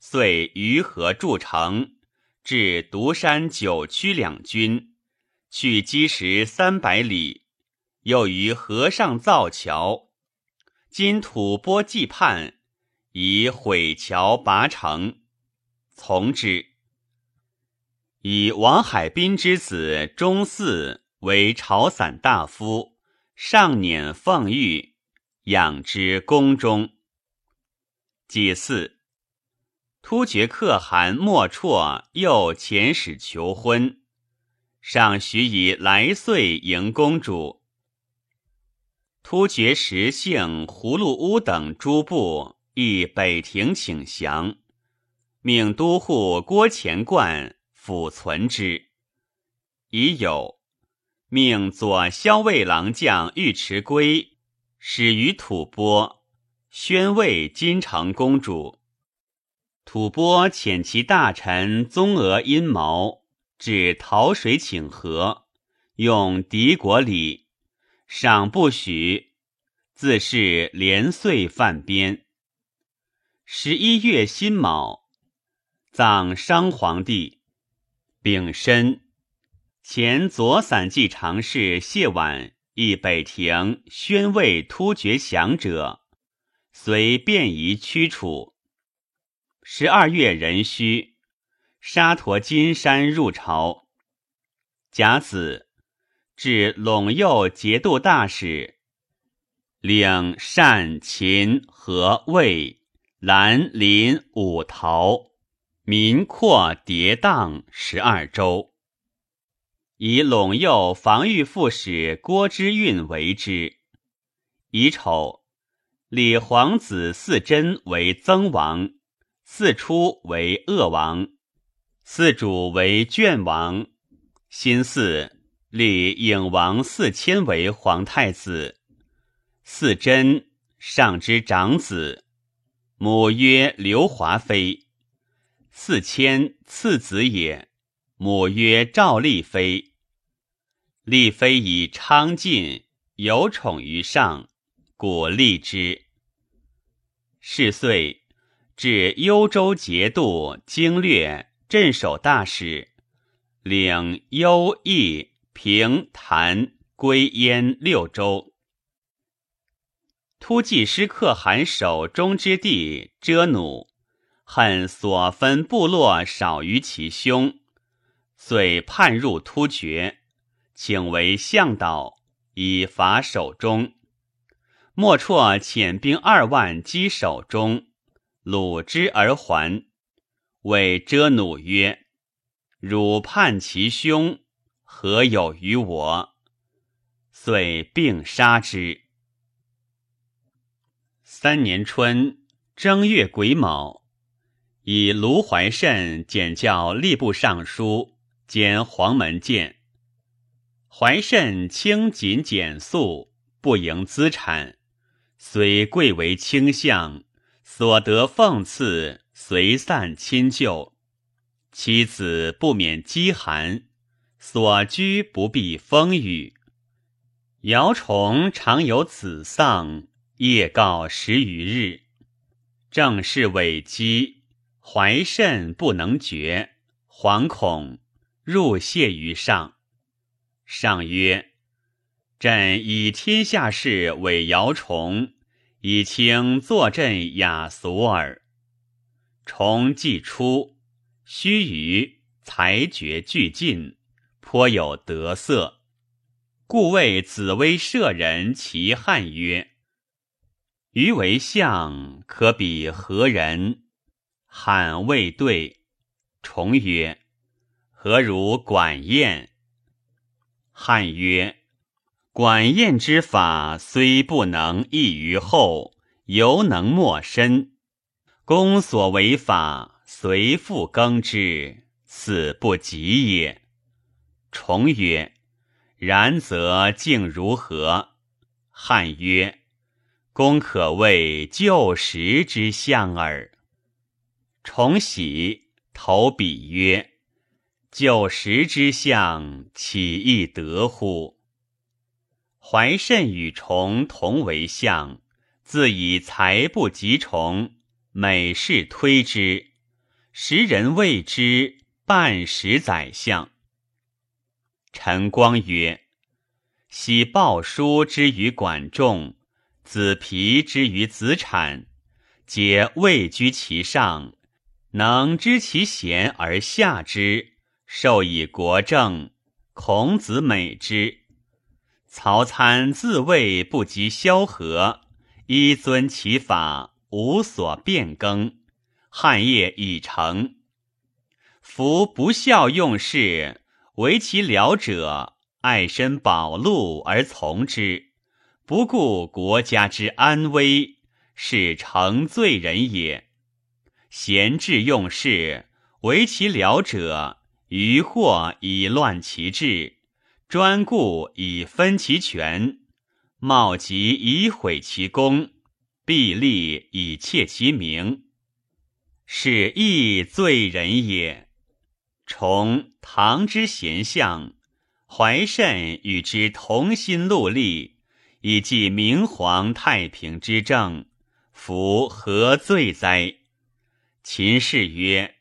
[0.00, 1.96] 遂于河筑城，
[2.42, 4.94] 至独山九曲两军，
[5.50, 7.42] 去积石三百里，
[8.04, 10.08] 又于河上造桥。
[10.88, 12.54] 今吐蕃既叛，
[13.12, 15.18] 以毁桥拔城，
[15.92, 16.75] 从之。
[18.28, 22.98] 以王海滨之子钟嗣为朝散大夫，
[23.36, 24.96] 上辇奉御，
[25.44, 26.90] 养之宫中。
[28.26, 28.96] 己巳。
[30.02, 34.00] 突厥可汗莫啜又遣使求婚，
[34.80, 37.62] 上许以来岁迎公主。
[39.22, 44.56] 突厥石姓葫芦乌等诸部亦北庭请降，
[45.42, 47.55] 命都护郭前冠
[47.86, 48.88] 抚存之。
[49.90, 50.58] 已有
[51.28, 54.38] 命左骁卫郎将尉迟圭
[54.80, 56.24] 始于吐蕃，
[56.68, 58.80] 宣慰金城公主。
[59.84, 63.24] 吐蕃遣其大臣宗俄阴谋，
[63.56, 65.46] 至桃水请和，
[65.94, 67.46] 用敌国礼，
[68.08, 69.34] 赏不许，
[69.94, 72.26] 自是连岁犯边。
[73.44, 75.08] 十一月辛卯，
[75.92, 77.35] 葬商皇帝。
[78.26, 79.02] 丙申，
[79.84, 86.00] 前左散骑常侍谢婉诣北庭宣慰突厥降者，
[86.72, 88.56] 遂便宜驱除。
[89.62, 91.14] 十二月壬戌，
[91.80, 93.86] 沙陀金山入朝。
[94.90, 95.68] 甲子，
[96.34, 98.80] 至陇右节度大使，
[99.78, 102.80] 领善、秦、和、魏、
[103.20, 105.35] 兰、林、五、陶，
[105.88, 108.72] 民阔迭荡十二州。
[109.98, 113.76] 以陇右防御副使郭之运为之。
[114.72, 115.44] 乙丑，
[116.08, 118.90] 李皇子嗣真为曾王。
[119.44, 121.28] 四出为鄂王，
[122.02, 123.86] 四主为卷王。
[124.50, 125.30] 新嗣
[125.70, 128.80] 立颖王四千为皇太子。
[129.62, 130.48] 四真
[130.80, 132.24] 上之长子，
[132.96, 134.85] 母曰刘华妃。
[135.78, 137.68] 四千次子也，
[138.16, 139.92] 母曰赵丽妃。
[141.04, 142.86] 丽妃以昌晋
[143.16, 144.48] 有宠于上，
[144.96, 146.06] 故立之。
[147.40, 148.22] 是岁。
[148.74, 152.92] 至幽州节度经略镇守大使，
[153.62, 158.54] 领幽益平潭归燕六州。
[160.40, 163.88] 突骑师可汗手中之地遮弩，
[164.48, 167.58] 恨所分部落少于其兄，
[168.36, 170.20] 遂叛入突厥，
[170.72, 172.14] 请为向导，
[172.54, 173.94] 以伐守中。
[174.94, 177.88] 莫绰遣兵二万击守中，
[178.44, 179.84] 虏之而还。
[180.62, 182.06] 谓遮怒曰
[182.78, 184.38] ：“汝叛其兄，
[184.84, 186.36] 何有于我？”
[187.30, 189.02] 遂并杀之。
[191.24, 194.05] 三年春正月癸卯，
[194.88, 198.14] 以卢怀慎检校吏部尚书
[198.46, 199.78] 兼黄门监。
[200.86, 204.76] 怀慎清谨简素，不营资产，
[205.38, 207.24] 虽贵为卿相，
[207.64, 209.22] 所得俸赐。
[209.34, 210.94] 随散亲旧，
[211.72, 213.82] 妻子不免饥寒，
[214.38, 216.54] 所居不避风雨。
[217.62, 222.02] 姚崇常有子丧，夜告十余日，
[222.90, 224.44] 正是尾饥，
[224.88, 226.76] 怀甚不能决，
[227.08, 227.98] 惶恐
[228.44, 229.74] 入谢于上。
[230.64, 231.54] 上曰
[232.38, 235.32] ：“朕以天下事委姚崇，
[235.80, 238.42] 以清坐镇雅俗耳。”
[239.44, 240.76] 崇既出，
[241.24, 243.96] 须臾才觉俱尽，
[244.38, 245.80] 颇有得色，
[246.68, 249.72] 故谓紫薇舍人其汉曰
[250.94, 253.82] ：“余为相，可比何人？”
[254.58, 255.80] 罕未对。
[256.42, 257.20] 重曰
[257.92, 259.50] ：“何如管晏？”
[260.72, 261.58] 汉曰
[262.32, 265.92] ：“管晏之法，虽不能易于后，
[266.24, 267.72] 犹能莫身。”
[268.46, 273.60] 公所为法，随复更之，此不及也。
[274.50, 275.34] 重曰
[275.98, 278.12] ：“然则竟如何？”
[278.72, 279.58] 汉曰
[280.32, 283.52] ：“公可谓旧时之相耳。”
[284.66, 287.12] 重喜，投笔曰
[287.92, 291.38] ：“九十之相，岂易得乎？”
[292.58, 295.20] 怀慎与重同为相，
[295.62, 297.76] 自以才不及重。
[298.10, 299.68] 每事推之，
[300.32, 303.52] 时人谓之半十宰相。
[304.92, 306.06] 陈光曰
[306.90, 309.36] ：“昔鲍叔之于管仲，
[309.84, 311.86] 子皮之于子产，
[312.46, 314.32] 皆位居其上，
[314.96, 317.52] 能知其贤而下之，
[317.84, 319.30] 受以国政。
[319.74, 321.18] 孔子美之。
[322.06, 325.02] 曹参自谓不及萧何，
[325.48, 328.56] 依遵其法。”无所变更，
[329.08, 330.56] 汉业已成。
[331.62, 333.62] 夫不孝用事，
[333.94, 338.12] 为其僚者爱身保禄而从之，
[338.66, 340.96] 不顾国家之安危，
[341.34, 343.25] 是成罪人也。
[344.18, 345.66] 贤智用事，
[346.00, 347.36] 为其僚者
[347.68, 349.98] 愚惑以乱其志，
[350.48, 352.78] 专顾以分其权，
[353.38, 355.50] 冒疾以毁其功。
[356.06, 358.22] 必立以窃其名，
[359.26, 361.48] 是亦罪人也。
[362.24, 364.54] 崇唐之贤相，
[365.04, 367.98] 怀慎与之同心戮力，
[368.40, 371.04] 以继明皇太平之政，
[371.52, 373.34] 夫何罪哉？
[374.28, 375.36] 秦氏曰：“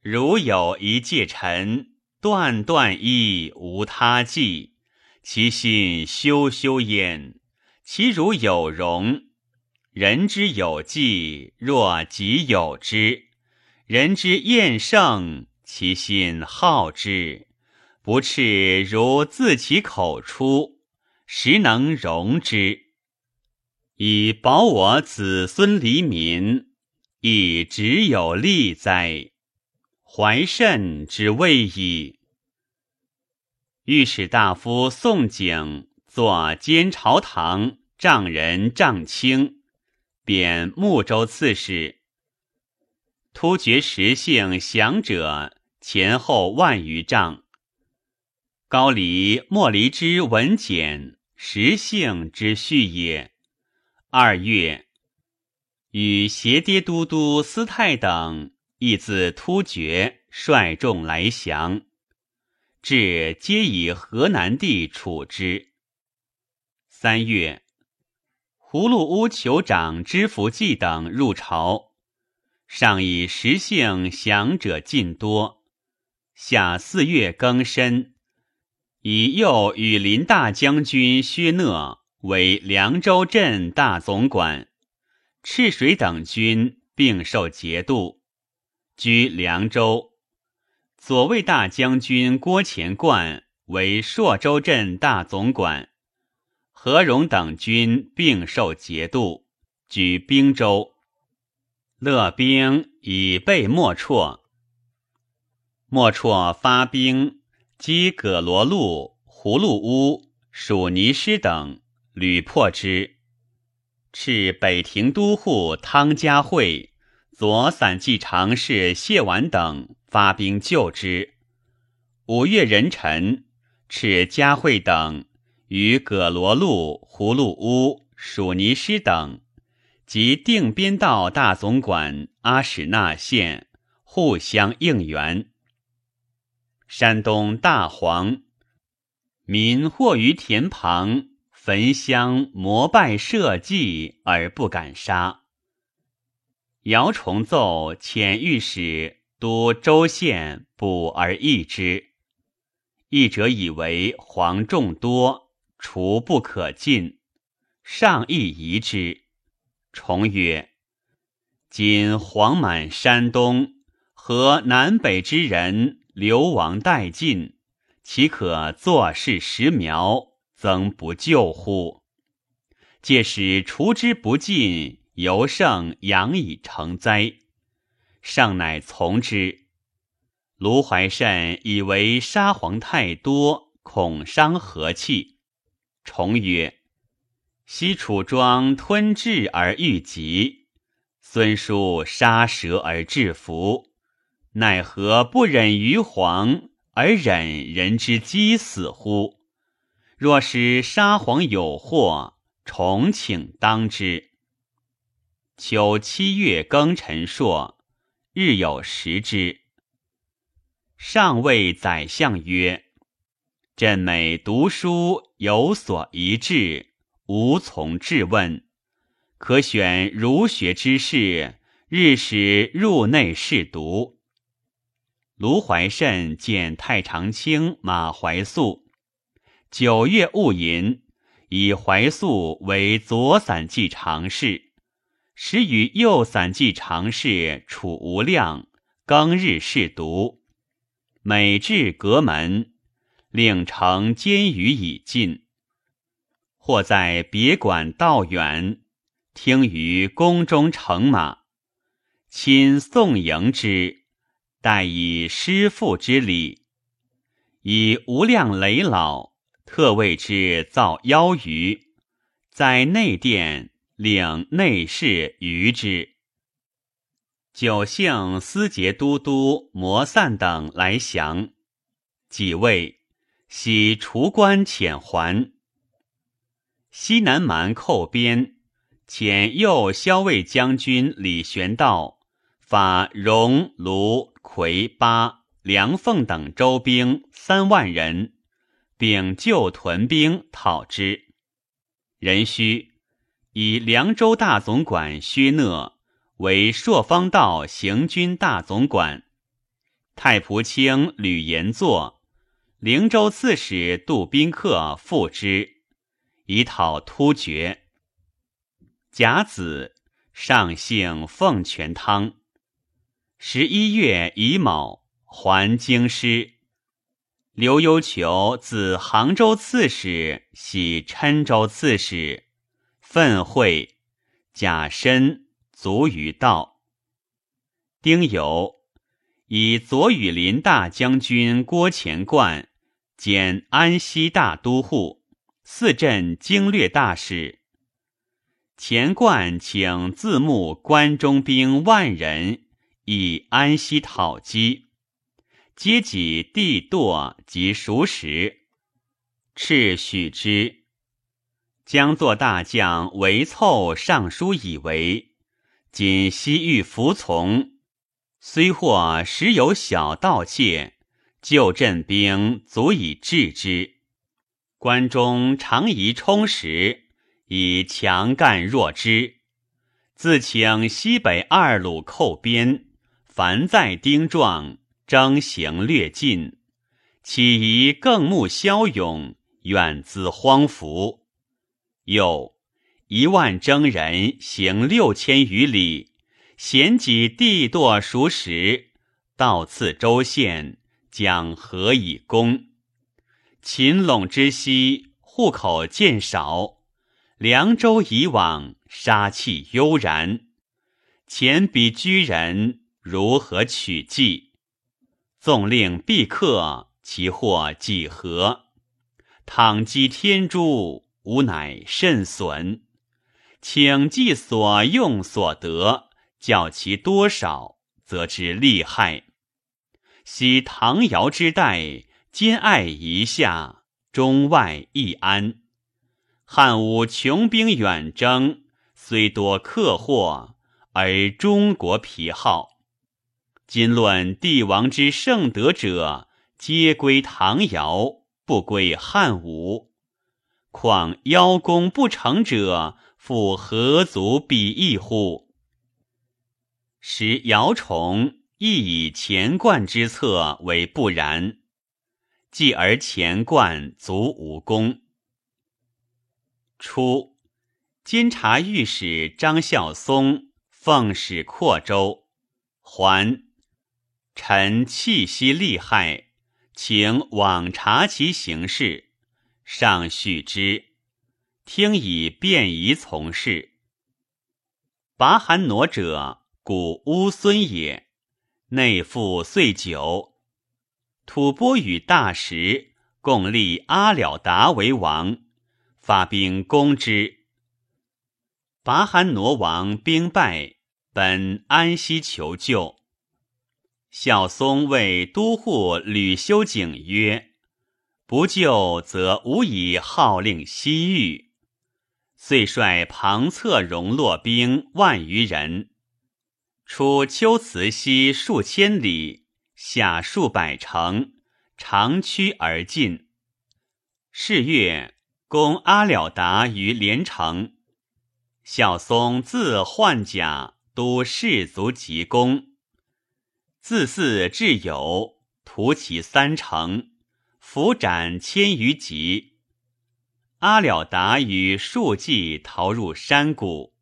[0.00, 4.72] 如有一介臣，断断一无他计，
[5.22, 7.34] 其心修修焉。
[7.84, 9.24] 其如有容。”
[9.92, 13.24] 人之有计，若己有之；
[13.84, 17.48] 人之厌胜，其心好之。
[18.00, 20.80] 不赤如自其口出，
[21.26, 22.86] 实能容之，
[23.96, 26.71] 以保我子孙黎民，
[27.24, 29.30] 以直有利哉？
[30.02, 32.18] 怀慎之谓矣。
[33.84, 39.62] 御史大夫宋景作监朝堂丈人丈卿。
[40.24, 42.00] 贬睦州刺史，
[43.32, 47.44] 突厥实姓降者前后万余丈。
[48.66, 53.32] 高黎莫离之文简，实姓之序也。
[54.10, 54.88] 二月，
[55.92, 61.82] 与协爹都督司泰等亦自突厥率众来降，
[62.80, 65.68] 至皆以河南地处之。
[66.88, 67.62] 三月。
[68.58, 71.92] 葫芦屋酋长知福记等入朝，
[72.66, 75.62] 上以实姓降者尽多。
[76.34, 78.14] 下四月更申，
[79.02, 84.68] 以右羽林大将军薛讷为凉州镇大总管，
[85.42, 88.22] 赤水等军并受节度，
[88.96, 90.12] 居凉州。
[90.96, 95.88] 左卫大将军郭前贯为朔州镇大总管。
[96.70, 99.46] 何荣等军并受节度，
[99.88, 100.94] 举兵州。
[101.98, 104.42] 乐兵以备莫绰。
[105.86, 107.40] 莫绰发兵
[107.78, 111.80] 击葛罗路、葫芦屋、蜀尼师等，
[112.12, 113.18] 屡破之。
[114.12, 116.92] 敕北庭都护汤家会、
[117.32, 121.34] 左散骑常侍谢婉等发兵救之。
[122.26, 123.44] 五月壬辰，
[123.88, 125.24] 敕嘉惠等
[125.68, 129.40] 与葛罗路、葫芦屋、蜀尼师等
[130.06, 133.68] 及定边道大总管阿史那县
[134.02, 135.48] 互相应援。
[136.86, 138.42] 山东大黄
[139.46, 141.28] 民或于田旁
[141.64, 145.42] 焚香膜拜社稷而不敢杀。
[146.82, 152.14] 姚崇奏遣御史督州县捕而易之。
[153.10, 157.20] 一者以为黄众多，除不可进，
[157.84, 159.20] 上亦疑之。
[159.92, 160.70] 重曰：
[161.70, 163.74] 今黄满山东
[164.12, 166.00] 和南北之人。
[166.12, 167.54] 流亡殆尽，
[168.02, 170.31] 岂可坐视时苗，
[170.62, 172.04] 曾不救乎？
[173.02, 177.32] 借使除之不尽，犹胜养以成灾。
[178.20, 179.66] 上乃从之。
[180.58, 185.38] 卢怀慎以为沙皇太多，恐伤和气。
[186.04, 186.78] 重曰：
[187.66, 190.68] 西楚庄吞智而欲疾，
[191.20, 193.90] 孙叔杀蛇而制服。
[194.52, 199.41] 奈何不忍于黄，而忍人之饥死乎？
[200.22, 204.30] 若使沙皇有祸，重请当之。
[205.56, 207.76] 秋七月庚辰朔，
[208.32, 209.62] 日有食之。
[210.96, 212.84] 上谓宰相曰
[213.74, 216.92] ：“朕每读书有所疑志，
[217.26, 218.64] 无从质问，
[219.38, 221.56] 可选儒学之士，
[221.88, 224.20] 日使入内试读。”
[225.34, 228.81] 卢怀慎见太常卿马怀素，
[229.72, 231.00] 九月戊寅，
[231.48, 234.70] 以怀素为左散骑常侍，
[235.34, 238.68] 时与右散骑常侍楚无量
[239.06, 240.42] 更日侍读，
[241.22, 242.74] 每至阁门，
[243.30, 245.46] 令承监语以进。
[246.58, 248.82] 或在别馆道远，
[249.32, 251.38] 听于宫中乘马，
[252.28, 254.02] 亲送迎之。
[254.60, 256.66] 待以师父之礼，
[257.62, 259.31] 以无量累老，
[259.72, 261.94] 特为之造邀鱼，
[262.50, 266.10] 在内殿领内侍娱之。
[267.54, 271.48] 九姓司节都督摩散等来降，
[272.28, 273.00] 几位
[273.48, 275.50] 悉除官遣还。
[276.90, 278.56] 西南蛮寇边，
[279.08, 282.20] 遣右骁卫将军李玄道
[282.60, 284.34] 发戎卢。
[284.42, 288.34] 魁巴、梁凤等州兵三万人，
[289.02, 291.34] 并旧屯兵讨之。
[292.20, 292.92] 壬戌，
[293.50, 295.98] 以凉州大总管薛讷
[296.36, 299.24] 为朔方道行军大总管，
[300.14, 302.22] 太仆卿吕延作、
[302.78, 305.82] 灵州刺史杜宾客附之，
[306.46, 307.86] 以讨突厥。
[309.10, 309.96] 甲子，
[310.32, 312.34] 上姓奉全汤。
[313.36, 316.52] 十一月乙卯，还京师。
[317.54, 322.44] 刘幽求自杭州刺史徙郴州刺史，
[322.98, 323.96] 愤会，
[324.54, 326.80] 甲申卒于道。
[328.00, 328.76] 丁酉，
[329.48, 332.70] 以左羽林大将军郭乾冠
[333.18, 335.22] 兼安西大都护，
[335.62, 337.60] 四镇经略大使。
[338.78, 342.62] 乾冠请自募关中兵万人。
[343.04, 344.91] 以安西讨击，
[345.74, 348.60] 皆己地堕及熟食，
[349.56, 350.84] 敕许之。
[351.84, 355.32] 将作大将韦凑上书以为，
[355.90, 357.72] 今西域服从，
[358.38, 360.94] 虽或时有小盗窃，
[361.40, 363.96] 旧镇兵足以制之。
[364.78, 367.08] 关中常宜充实，
[367.46, 369.36] 以强干弱之。
[370.14, 372.86] 自请西北二鲁寇边。
[373.24, 374.76] 凡在丁壮，
[375.12, 376.56] 征行略尽，
[377.22, 379.34] 岂宜更目骁勇，
[379.64, 381.26] 远资荒服？
[382.04, 382.54] 又
[383.08, 386.12] 一万征人行六千余里，
[386.56, 388.92] 险几地堕熟食，
[389.36, 390.78] 到次州县，
[391.10, 392.68] 将何以攻？
[393.60, 396.78] 秦陇之西，户口渐少。
[397.36, 400.46] 凉州以往，杀气悠然。
[401.26, 404.51] 前彼居人如何取计？
[405.42, 408.66] 纵令必克，其祸几何？
[409.44, 412.82] 倘击天诛，吾乃甚损。
[413.60, 419.24] 请计所用所得，较其多少，则知利害。
[420.24, 423.82] 昔唐尧之代，兼爱一下，
[424.12, 425.56] 中外亦安。
[426.44, 428.62] 汉武穷兵远征，
[428.94, 430.54] 虽多克祸，
[430.92, 432.71] 而中国疲耗。
[433.66, 439.92] 今论帝王之圣德者，皆归唐尧，不归汉武。
[440.70, 445.48] 况邀功不成者，复何足比翼乎？
[447.00, 451.58] 时姚崇亦以乾冠之策为不然，
[452.50, 455.00] 继而乾冠足无功。
[456.78, 457.38] 初，
[458.04, 462.26] 监察御史张孝松奉使扩州，
[462.82, 463.44] 还。
[464.34, 466.28] 臣气息利害，
[466.74, 469.10] 请往察其行事，
[469.64, 470.86] 上许之。
[471.64, 473.76] 听以便宜从事。
[475.16, 478.08] 拔寒挪者，古乌孙也，
[478.68, 480.34] 内附岁久。
[481.24, 485.38] 吐蕃与大食共立阿了达为王。
[486.00, 487.46] 发兵攻之，
[488.82, 490.74] 拔汗挪王兵败，
[491.12, 493.01] 本安西求救。
[494.12, 497.52] 孝松谓都护吕修景曰
[498.28, 501.52] ：“不救，则无以号令西域。”
[502.36, 505.90] 遂率庞策戎落兵万余人，
[506.84, 511.32] 出秋瓷溪数千里，下数百城，
[511.76, 513.28] 长驱而进。
[514.30, 515.16] 是月。
[515.48, 517.74] 攻阿了达于连城，
[518.64, 522.71] 孝松自换甲，都士卒急攻，
[523.82, 527.10] 自嗣至友，屠其三城，
[527.58, 529.54] 伏斩千余级。
[530.60, 533.92] 阿了达与数骑逃入山谷，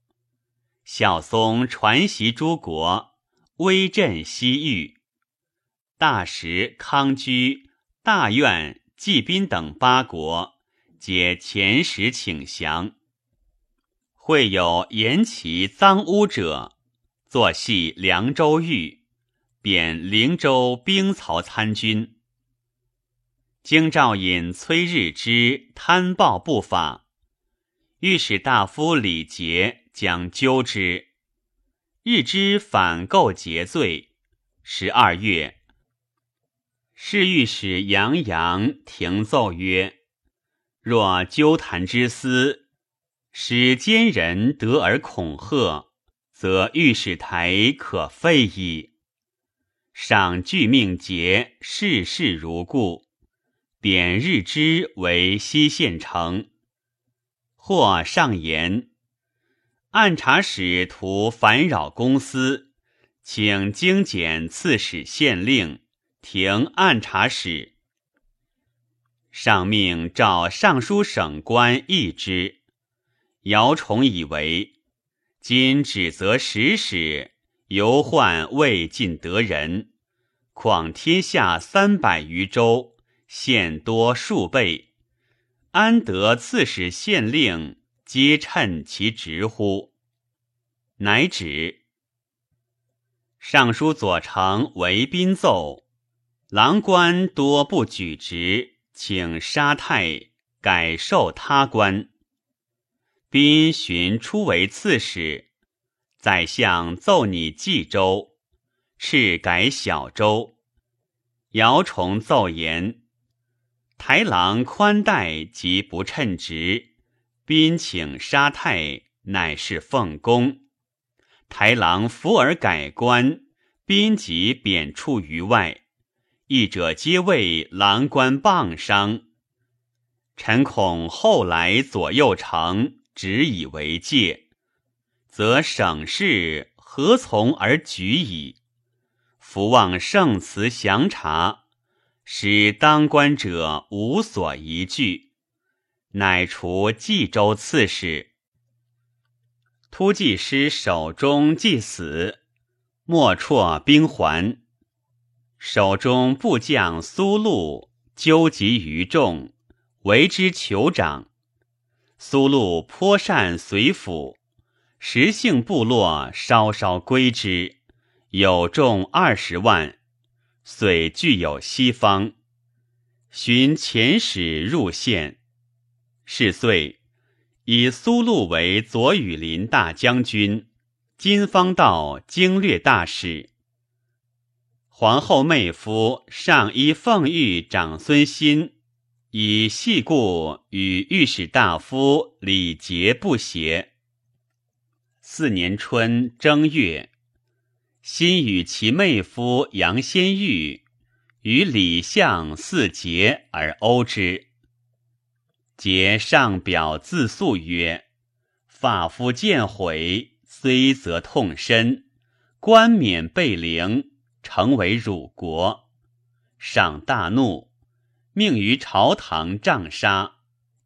[0.84, 3.14] 小松传檄诸国，
[3.56, 5.00] 威震西域。
[5.96, 7.70] 大石、康居、
[8.02, 10.60] 大院、济宾等八国。
[10.98, 12.96] 皆前时请降，
[14.12, 16.76] 会有言其赃污者，
[17.26, 18.99] 作戏凉州狱，
[19.62, 22.16] 贬灵州兵曹参军。
[23.62, 27.04] 京兆尹崔日之贪暴不法，
[27.98, 31.08] 御史大夫李杰将纠之，
[32.02, 34.12] 日之反构结罪。
[34.62, 35.60] 十二月，
[36.94, 39.98] 侍御史杨洋停奏曰。
[40.80, 42.70] 若纠谈之私，
[43.30, 45.90] 使奸人得而恐吓，
[46.32, 48.89] 则御史台可废矣。
[50.02, 53.06] 赏具命节，事事如故。
[53.82, 56.46] 贬日之为西县丞。
[57.54, 58.88] 或上言，
[59.90, 62.72] 按察使图烦扰公司，
[63.22, 65.80] 请精简刺史县令，
[66.22, 67.74] 停按察使。
[69.30, 72.62] 上命召尚书省官议之，
[73.42, 74.80] 姚崇以为
[75.42, 77.32] 今指责使使，
[77.70, 79.90] 犹患未尽得人，
[80.52, 82.96] 况天下三百余州，
[83.28, 84.94] 县多数倍，
[85.70, 89.94] 安得刺史县令皆称其职乎？
[90.96, 91.82] 乃止。
[93.38, 95.84] 尚书左丞韦宾奏，
[96.48, 98.78] 郎官多不举职。
[98.92, 102.10] 请杀太改授他官，
[103.30, 105.49] 宾寻初为刺史，
[106.20, 108.32] 宰相奏拟冀州，
[108.98, 110.58] 敕改小州。
[111.52, 113.00] 姚崇奏言：
[113.96, 116.96] 台郎宽待及不称职，
[117.46, 120.58] 宾请杀太乃是奉公。
[121.48, 123.40] 台郎服而改官，
[123.86, 125.84] 宾即贬黜于外。
[126.48, 129.22] 义者皆谓郎官谤伤，
[130.36, 134.49] 臣恐后来左右丞只以为戒，
[135.40, 138.56] 则省事何从而举矣？
[139.38, 141.60] 福望圣慈详察，
[142.24, 145.32] 使当官者无所疑惧，
[146.10, 148.32] 乃除冀州刺史。
[149.90, 152.40] 突骑师手中既死，
[153.04, 154.60] 莫辍兵还。
[155.58, 159.54] 手中部将苏禄纠集于众，
[160.02, 161.30] 为之酋长。
[162.18, 164.36] 苏禄颇善随府，
[165.02, 167.76] 时姓部落稍稍归之，
[168.32, 169.96] 有众二十万，
[170.62, 172.34] 遂具有西方。
[173.30, 175.38] 寻遣使入县，
[176.26, 177.00] 是岁，
[177.64, 180.68] 以苏禄为左羽林大将军、
[181.16, 183.48] 金方道经略大使。
[184.86, 188.74] 皇后妹夫上衣凤玉长孙欣，
[189.30, 193.89] 以细故与御史大夫李杰不协。
[195.40, 197.08] 四年春正月，
[198.02, 200.84] 新与其妹夫杨先玉。
[201.40, 204.48] 与李相四节而殴之，
[205.78, 208.04] 结上表自诉曰
[208.68, 212.04] ：“发夫见悔，虽则痛深，
[212.58, 214.10] 冠冕被凌，
[214.42, 215.88] 成为辱国。”
[216.60, 217.70] 上大怒，
[218.34, 220.32] 命于朝堂杖杀，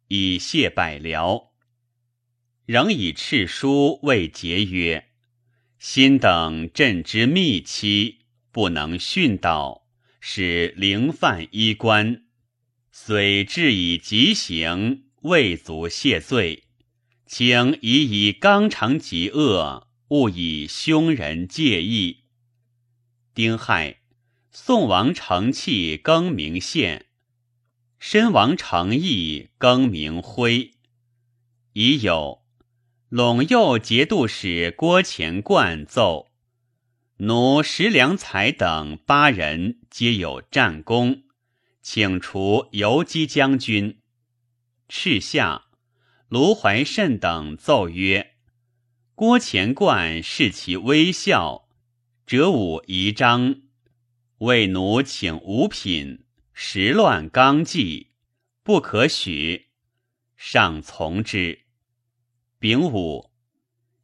[0.07, 1.54] 以谢百僚。
[2.65, 5.07] 仍以敕书谓节曰
[5.77, 9.83] ：“心等朕之密期，不能训导。”
[10.27, 12.23] 使灵犯衣冠，
[12.91, 16.63] 虽治以极刑，未足谢罪，
[17.27, 22.21] 请以以纲常极恶，勿以凶人介意。
[23.35, 23.99] 丁亥，
[24.49, 27.05] 宋王承器更名献，
[27.99, 30.71] 申王承义更名徽。
[31.73, 32.43] 已有
[33.15, 36.27] 陇右节度使郭乾冠奏。
[37.19, 41.23] 奴石良才等八人皆有战功，
[41.81, 44.01] 请除游击将军。
[44.89, 45.67] 赤下
[46.27, 48.33] 卢怀慎等奏曰
[49.15, 51.69] ：“郭乾冠视其微笑，
[52.27, 53.61] 折武仪章，
[54.39, 58.11] 为奴请五品，时乱纲纪，
[58.61, 59.67] 不可许。”
[60.35, 61.61] 上从之。
[62.67, 63.29] 丙午，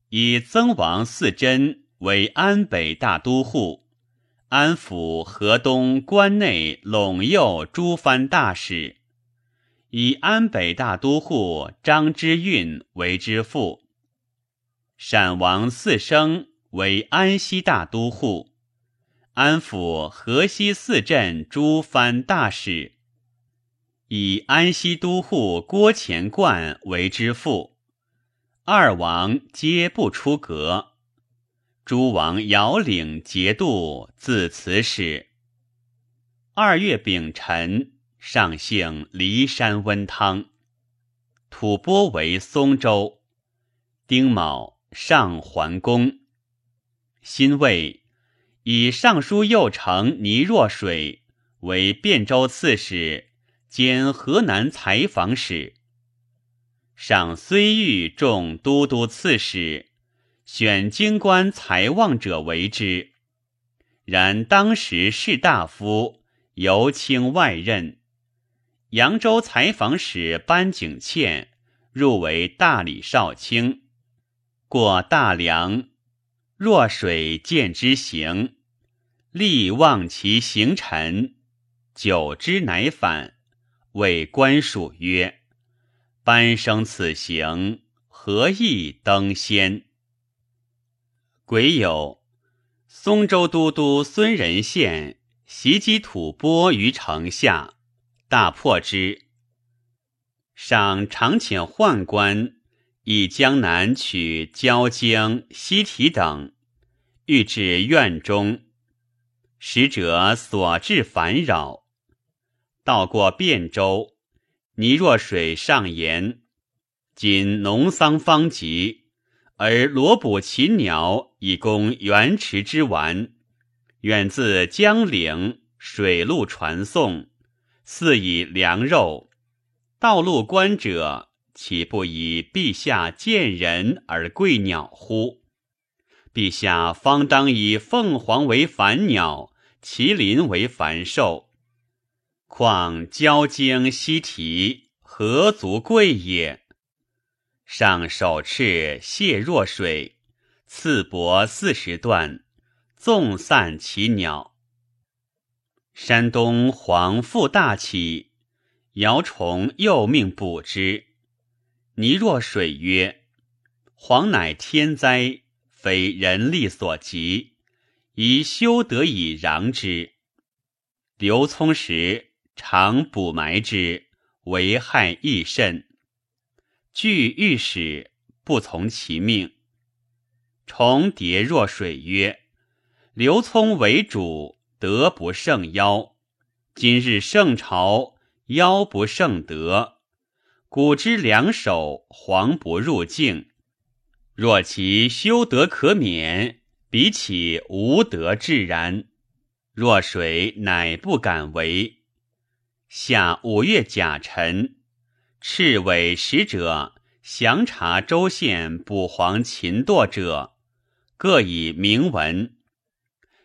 [0.10, 1.82] 以曾王嗣真。
[1.98, 3.88] 为安北大都护，
[4.50, 8.98] 安抚河东关内陇右诸藩大使，
[9.90, 13.82] 以安北大都护张之运为之父。
[14.96, 18.52] 陕王四生为安西大都护，
[19.34, 22.92] 安抚河西四镇诸藩大使，
[24.10, 27.71] 以安西都护郭乾冠为之父。
[28.64, 30.92] 二王皆不出阁。
[31.84, 35.30] 诸王遥领节度，自此始。
[36.54, 40.46] 二月丙辰，上幸骊山温汤，
[41.50, 43.24] 吐蕃为松州。
[44.06, 46.20] 丁卯，上桓公。
[47.24, 48.04] 辛未，
[48.62, 51.24] 以尚书右丞倪若水
[51.62, 53.32] 为汴州刺史
[53.68, 55.74] 兼河南采访使。
[57.04, 59.88] 上虽欲众都督刺史。
[60.46, 63.14] 选京官才望者为之，
[64.06, 66.22] 然当时士大夫
[66.54, 67.98] 尤卿外任。
[68.92, 71.48] 扬州采访使班景倩
[71.92, 73.82] 入为大理少卿，
[74.68, 75.86] 过大梁，
[76.56, 78.58] 若水见之行，
[79.32, 81.34] 力望其行臣，
[81.96, 83.34] 久之乃返，
[83.94, 85.40] 谓官属曰
[86.24, 89.86] ：“班生此行，何意登仙？”
[91.46, 92.20] 癸酉，
[92.88, 97.74] 松州都督孙仁宪袭击吐蕃于城下，
[98.30, 99.26] 大破之。
[100.56, 102.56] 赏常遣宦官
[103.04, 106.54] 以江南取交京、西提等，
[107.26, 108.62] 欲至院中，
[109.58, 111.86] 使者所至烦扰。
[112.84, 114.14] 到过汴州，
[114.76, 116.42] 泥若水上言：
[117.14, 119.02] 今农桑方及。
[119.58, 123.34] 而罗捕禽鸟以供原池之玩，
[124.00, 127.28] 远自江陵水路传送，
[127.84, 129.30] 似以粮肉。
[130.00, 135.44] 道路观者，岂不以陛下见人而贵鸟乎？
[136.34, 139.52] 陛下方当以凤凰为繁鸟，
[139.84, 141.51] 麒麟为繁兽，
[142.54, 146.66] 况交京西提，何足贵也？
[147.66, 150.18] 上手敕谢若水，
[150.68, 152.44] 赐帛四十段，
[152.98, 154.58] 纵散其鸟。
[155.94, 158.32] 山东黄腹大起，
[158.96, 161.06] 姚崇又命捕之。
[161.96, 163.24] 倪若水曰
[163.96, 165.40] ：“黄乃天灾，
[165.70, 167.54] 非人力所及，
[168.16, 170.16] 宜修得以攘之。”
[171.18, 174.08] 刘聪时常补埋之，
[174.44, 175.88] 为害亦甚。
[176.94, 178.12] 惧御史
[178.44, 179.54] 不从其命。
[180.66, 182.40] 重叠若水曰
[183.14, 186.16] ：“刘聪为主，德不胜妖。
[186.76, 188.16] 今日圣朝，
[188.48, 189.98] 妖不胜德。
[190.70, 193.50] 古之两手，黄不入境。
[194.34, 199.06] 若其修德可免，比起无德自然。
[199.74, 202.01] 若水乃不敢为。
[202.94, 204.76] 下五月甲辰，
[205.40, 210.58] 赤尾使者详查州县捕黄擒堕者。”
[211.16, 212.58] 各以铭文，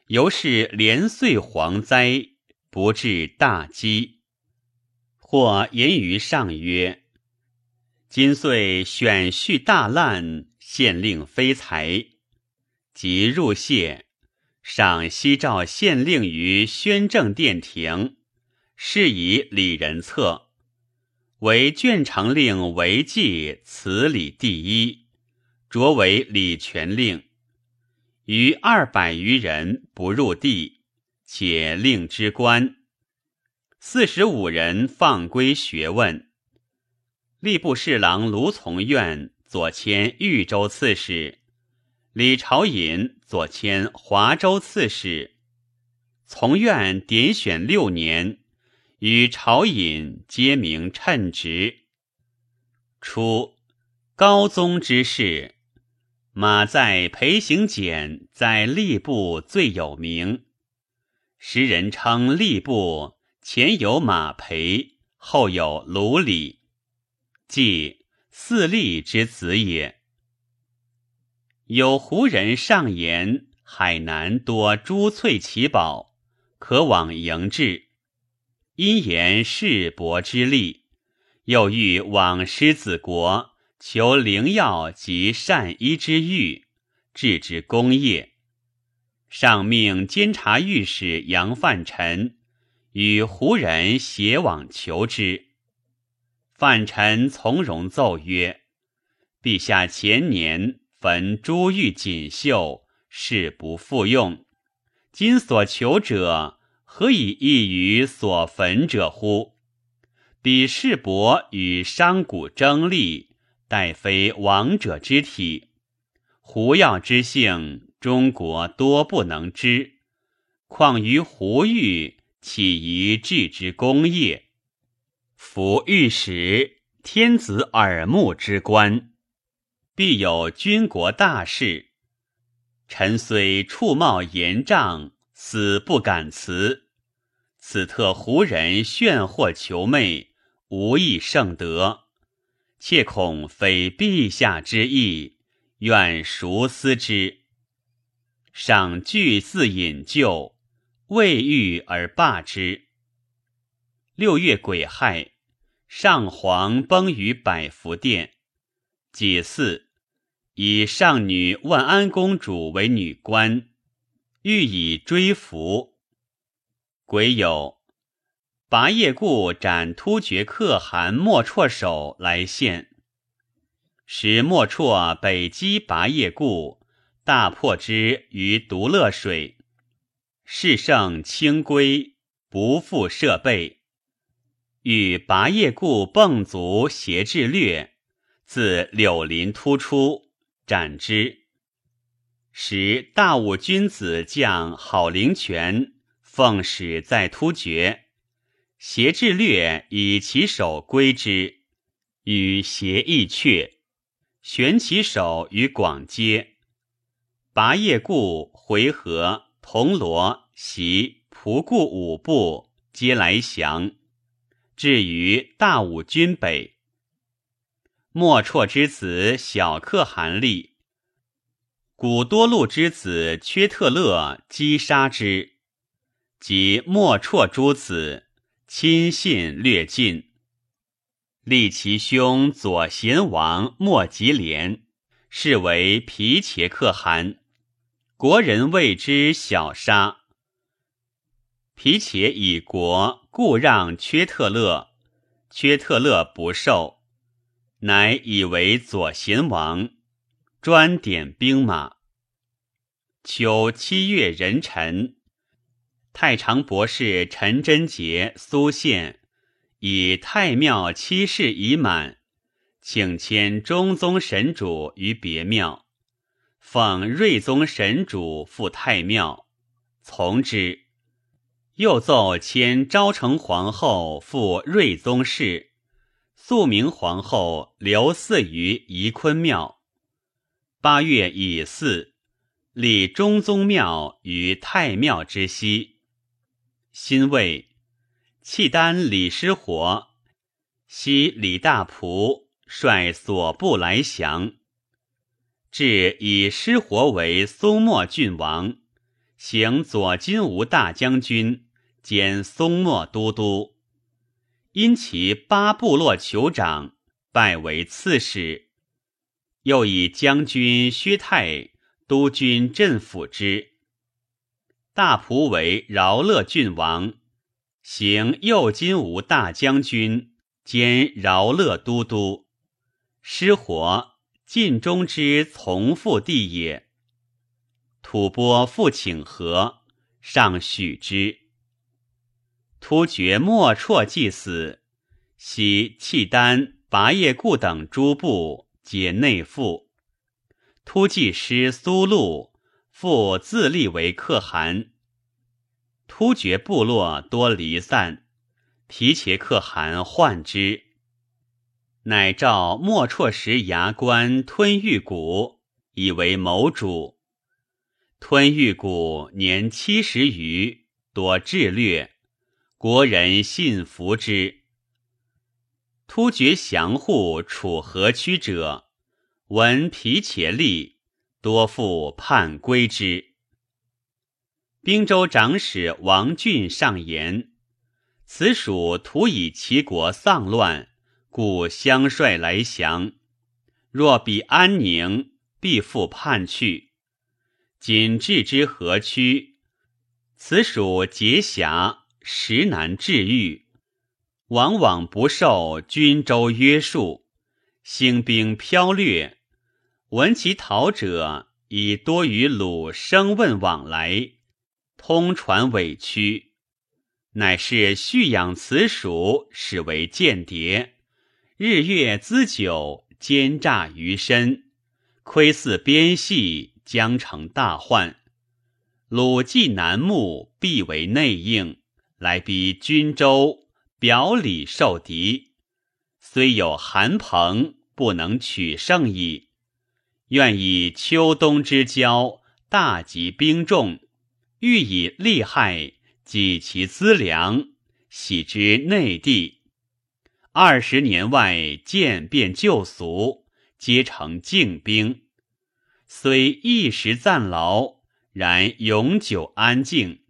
[0.08, 2.30] 由是连岁蝗灾，
[2.70, 4.22] 不至大饥。
[5.16, 7.04] 或言于上曰
[8.10, 12.04] ：“今岁选序大滥，县令非才。”
[12.92, 14.06] 即入谢，
[14.64, 18.15] 赏西召县令于宣政殿庭，
[18.76, 20.50] 是以李仁策
[21.40, 25.06] 为卷城令，为记此礼第一，
[25.70, 27.24] 擢为礼权令。
[28.26, 30.80] 余二百余人不入地，
[31.24, 32.76] 且令之官
[33.80, 36.28] 四十五人放归学问。
[37.40, 41.38] 吏部侍郎卢从愿左迁豫州刺史，
[42.12, 45.36] 李朝隐左迁华州刺史。
[46.24, 48.38] 从愿点选六年，
[49.00, 51.80] 与朝隐皆名称职。
[52.98, 53.54] 初，
[54.14, 55.56] 高宗之事。
[56.32, 60.46] 马在裴行俭在吏部最有名，
[61.38, 66.60] 时人称吏部前有马裴，后有卢礼，
[67.46, 70.00] 即四吏之子也。
[71.66, 76.14] 有胡人上言，海南多珠翠奇宝，
[76.58, 77.85] 可往迎至。
[78.76, 80.84] 因言世伯之力，
[81.44, 83.56] 又欲往狮子国。
[83.78, 86.64] 求灵药及善医之欲，
[87.14, 88.32] 置之功业。
[89.28, 92.38] 上命监察御史杨范臣
[92.92, 95.48] 与胡人携往求之。
[96.54, 98.62] 范臣从容奏曰
[99.42, 104.44] ：“陛下前年焚珠玉锦绣，誓不复用。
[105.12, 106.58] 今所求者，
[106.98, 109.58] 何以异于所焚者乎？
[110.40, 113.36] 彼世伯与商贾争利。”
[113.68, 115.68] 待非王者之体，
[116.40, 119.96] 胡药之性，中国多不能知。
[120.68, 124.46] 况于胡玉，岂宜治之功业？
[125.34, 129.10] 夫御史，天子耳目之官，
[129.94, 131.90] 必有军国大事。
[132.88, 136.84] 臣虽触冒严丈，死不敢辞。
[137.68, 140.30] 此特胡人炫惑求媚，
[140.68, 142.04] 无益圣德。
[142.78, 145.38] 切恐非陛下之意，
[145.78, 147.40] 愿熟思之。
[148.52, 150.54] 上惧自引咎，
[151.08, 152.86] 未遇而罢之。
[154.14, 155.32] 六月癸亥，
[155.88, 158.34] 上皇崩于百福殿。
[159.10, 159.88] 己巳，
[160.54, 163.70] 以上女万安公主为女官，
[164.42, 165.95] 欲以追服。
[167.06, 167.76] 癸酉。
[168.68, 172.90] 拔叶固斩突厥可汗莫绰首来献，
[174.04, 176.84] 使莫绰北击拔叶固，
[177.24, 179.56] 大破之于独乐水。
[180.44, 182.16] 事胜轻归，
[182.48, 183.82] 不复设备。
[184.82, 187.94] 与拔叶固迸足挟至略，
[188.44, 190.30] 自柳林突出，
[190.66, 191.46] 斩之。
[192.52, 195.94] 时大武君子将郝灵泉
[196.36, 198.08] 奉使在突厥。
[198.78, 201.60] 挟至略以其手归之，
[202.24, 203.78] 与挟亦却，
[204.42, 206.56] 悬其手于广街。
[207.54, 213.92] 拔叶固回纥、铜锣、袭、仆固五部皆来降，
[214.76, 216.74] 至于大武军北。
[218.12, 220.74] 莫绰之子小可汗立，
[221.94, 225.55] 古多禄之子缺特勒击杀之，
[226.40, 228.24] 及莫绰诸子。
[228.68, 230.30] 亲信略尽，
[231.44, 234.82] 立其兄左贤王莫吉连，
[235.30, 237.38] 是为皮切可汗。
[238.16, 240.22] 国人谓之小沙。
[241.76, 244.88] 皮且以国故让缺特勒，
[245.48, 246.98] 缺特勒不受，
[247.80, 249.90] 乃以为左贤王，
[250.60, 251.98] 专点兵马。
[253.22, 255.15] 秋七月壬辰。
[256.18, 259.20] 太常博士陈真杰、苏宪
[259.80, 262.16] 以太庙七事已满，
[262.80, 265.84] 请迁中宗神主于别庙，
[266.58, 269.46] 奉睿宗神主赴太庙，
[270.00, 270.86] 从之。
[271.74, 275.72] 又奏迁昭成皇后赴睿宗室，
[276.34, 279.82] 肃明皇后留祀于宜坤庙。
[280.80, 282.14] 八月乙巳，
[282.72, 285.95] 立中宗庙于太庙之西。
[286.98, 287.68] 辛未，
[288.40, 290.08] 契丹李师活，
[290.86, 294.54] 西李大仆率所部来降，
[295.70, 298.78] 至以师活为松漠郡王，
[299.36, 301.66] 行左金吾大将军。
[302.02, 303.76] 兼松漠都督，
[304.72, 306.96] 因其八部落酋长，
[307.30, 308.70] 拜为刺史。
[309.64, 311.72] 又以将军薛泰
[312.08, 313.75] 督军镇抚之。
[314.96, 317.12] 大仆为饶乐郡王，
[317.82, 320.32] 行右金吾大将军
[320.64, 322.46] 兼饶乐都督。
[323.20, 324.12] 失活
[324.46, 326.86] 晋中之从父弟也。
[328.00, 329.80] 吐蕃复请和，
[330.22, 331.40] 上许之。
[332.80, 334.80] 突厥莫绰既死，
[335.36, 339.90] 悉契丹、拔叶固等诸部皆内附。
[340.86, 342.55] 突骑师苏禄
[342.98, 344.92] 复自立为可汗。
[346.08, 348.24] 突厥部落多离散，
[348.86, 350.84] 皮切可汗患之，
[352.04, 355.60] 乃召莫绰时牙关吞玉谷，
[355.92, 357.18] 以为谋主。
[358.18, 362.12] 吞玉谷年七十余，多智略。
[362.78, 364.62] 国人信服之。
[366.06, 368.86] 突厥降护楚河曲者，
[369.48, 370.95] 闻皮且利，
[371.46, 373.34] 多复叛归之。
[374.82, 377.52] 兵州长史王俊上言：
[378.24, 380.88] 此属徒以齐国丧乱，
[381.30, 383.12] 故相率来降。
[383.92, 386.90] 若彼安宁，必复叛去。
[387.78, 389.58] 今置之河曲，
[390.34, 392.06] 此属结辖。
[392.20, 393.68] 实难治愈，
[394.48, 397.24] 往往不受军州约束，
[397.84, 399.38] 兴兵飘掠。
[400.10, 404.34] 闻其逃者，以多与鲁生问往来，
[404.96, 406.52] 通传委屈，
[407.32, 410.94] 乃是蓄养此属，使为间谍，
[411.56, 414.70] 日月资久，奸诈于身，
[415.24, 418.16] 窥伺边隙，将成大患。
[419.08, 421.78] 鲁既南牧，必为内应。
[422.18, 423.66] 来逼军州，
[423.98, 425.54] 表里受敌，
[426.20, 429.45] 虽有韩鹏，不能取胜矣。
[430.28, 434.00] 愿以秋冬之交，大集兵众，
[434.58, 435.92] 欲以利害
[436.24, 437.68] 济其资粮，
[438.10, 439.60] 喜之内地。
[440.50, 443.46] 二十年外渐变旧俗，
[443.78, 445.22] 皆成静兵。
[446.08, 447.98] 虽一时暂劳，
[448.32, 450.20] 然永久安静。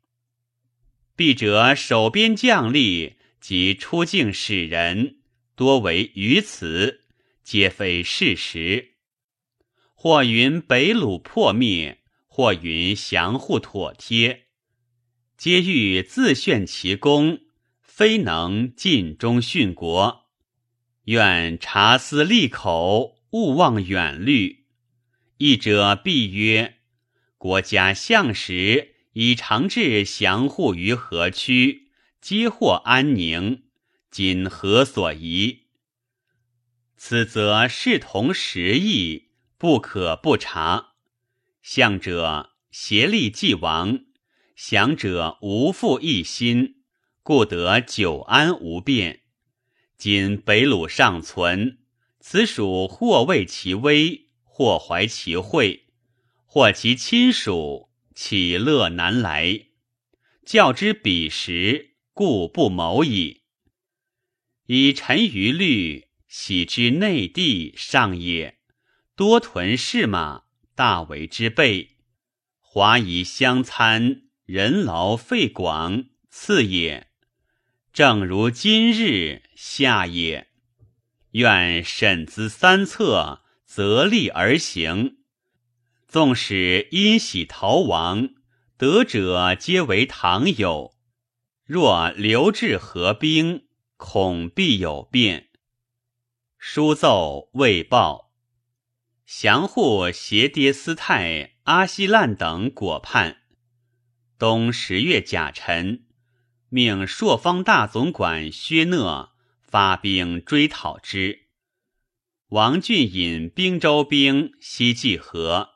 [1.14, 5.20] 必者守边将吏及出境使人，
[5.54, 7.00] 多为愚辞，
[7.42, 8.95] 皆非事实。
[10.08, 11.98] 或云北虏破灭，
[12.28, 14.44] 或云降护妥帖，
[15.36, 17.40] 皆欲自炫其功，
[17.82, 20.26] 非能尽忠殉国。
[21.06, 24.66] 愿察思利口，勿忘远虑。
[25.38, 26.76] 一者必曰：
[27.36, 28.92] 国家相时。
[29.14, 31.88] 以长治降护于河曲，
[32.20, 33.64] 皆获安宁。
[34.12, 35.62] 今何所疑？
[36.96, 39.25] 此则视同时意，
[39.58, 40.94] 不可不察。
[41.62, 44.00] 相者协力既亡，
[44.54, 46.82] 降者无复一心，
[47.22, 49.22] 故得久安无变。
[49.96, 51.78] 今北虏尚存，
[52.20, 55.86] 此属或畏其威，或怀其惠，
[56.44, 57.90] 或其亲属。
[58.14, 59.66] 岂乐难来？
[60.46, 63.42] 教之彼时，故不谋矣。
[64.66, 68.55] 以臣于虑，喜之内地上也。
[69.16, 70.42] 多屯士马，
[70.74, 71.96] 大为之备。
[72.60, 77.08] 华夷相参，人劳费广，次也。
[77.94, 80.48] 正如今日下也。
[81.30, 85.16] 愿审资三策，择利而行。
[86.06, 88.28] 纵使因喜逃亡，
[88.76, 90.94] 得者皆为唐友。
[91.64, 95.48] 若留置合兵，恐必有变。
[96.58, 98.25] 书奏未报，
[99.26, 103.38] 降护协爹斯泰、阿希烂等果叛。
[104.38, 106.04] 冬十月甲辰，
[106.68, 111.46] 命朔方大总管薛讷发兵追讨之。
[112.50, 115.70] 王俊引兵州兵西济河，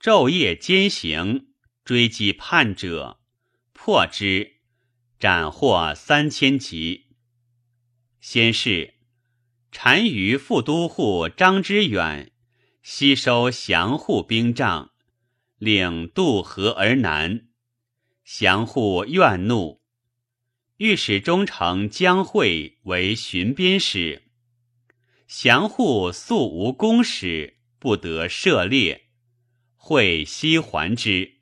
[0.00, 1.46] 昼夜兼行，
[1.84, 3.20] 追击叛者，
[3.72, 4.56] 破之，
[5.20, 7.06] 斩获三千级。
[8.20, 8.94] 先是，
[9.70, 12.32] 单于副都护张之远
[12.90, 14.92] 吸收降护兵帐，
[15.58, 17.48] 领渡河而南。
[18.24, 19.82] 降护怨怒，
[20.78, 24.22] 御史中丞姜惠为巡边使。
[25.26, 29.10] 降护素无公使，不得涉猎，
[29.76, 31.34] 会悉还之。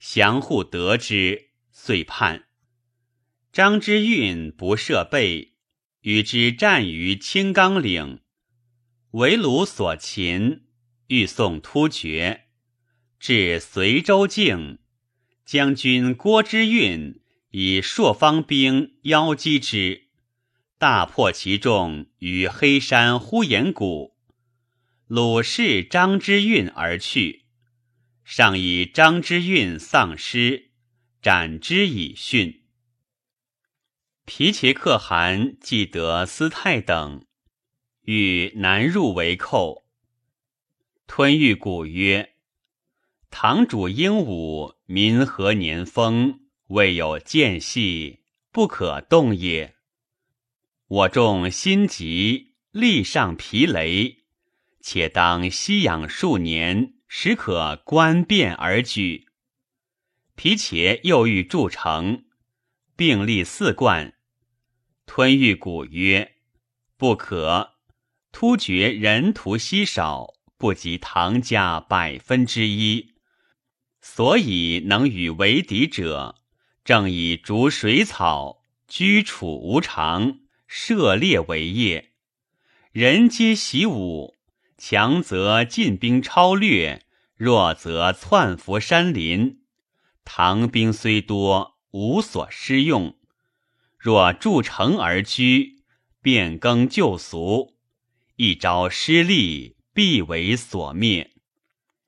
[0.00, 2.46] 降护得之，遂叛。
[3.52, 5.52] 张之运不设备，
[6.00, 8.20] 与之战于青冈岭，
[9.16, 10.64] 为鲁所擒，
[11.06, 12.48] 欲送突厥，
[13.18, 14.78] 至随州境，
[15.46, 20.08] 将军郭之运以朔方兵邀击之。
[20.76, 24.18] 大破其众于黑山呼延谷，
[25.06, 27.46] 鲁氏张之运而去，
[28.22, 30.72] 上以张之运丧失，
[31.22, 32.64] 斩之以训。
[34.26, 37.24] 皮切可汗既得斯泰等，
[38.06, 39.84] 欲南入为寇。
[41.08, 42.34] 吞玉谷曰
[43.30, 46.38] ：“堂主英武，民和年丰，
[46.68, 48.20] 未有间隙，
[48.52, 49.74] 不可动也。”
[50.86, 54.18] 我众心急，力上疲累，
[54.80, 59.26] 且当息养数年，时可观变而举。
[60.36, 62.24] 皮且又欲筑城，
[62.94, 64.14] 并立四冠。
[65.06, 66.36] 吞玉鼓曰
[66.96, 67.75] ：“不可，
[68.38, 73.14] 突厥人徒稀少，不及唐家百分之一，
[74.02, 76.34] 所以能与为敌者，
[76.84, 82.10] 正以逐水草，居处无常。”涉猎为业，
[82.92, 84.34] 人皆习武，
[84.76, 87.06] 强则进兵超略，
[87.36, 89.62] 弱则窜伏山林。
[90.26, 93.16] 唐兵虽多，无所施用。
[93.96, 95.84] 若筑城而居，
[96.20, 97.75] 变更旧俗，
[98.38, 101.32] 一朝失利，必为所灭。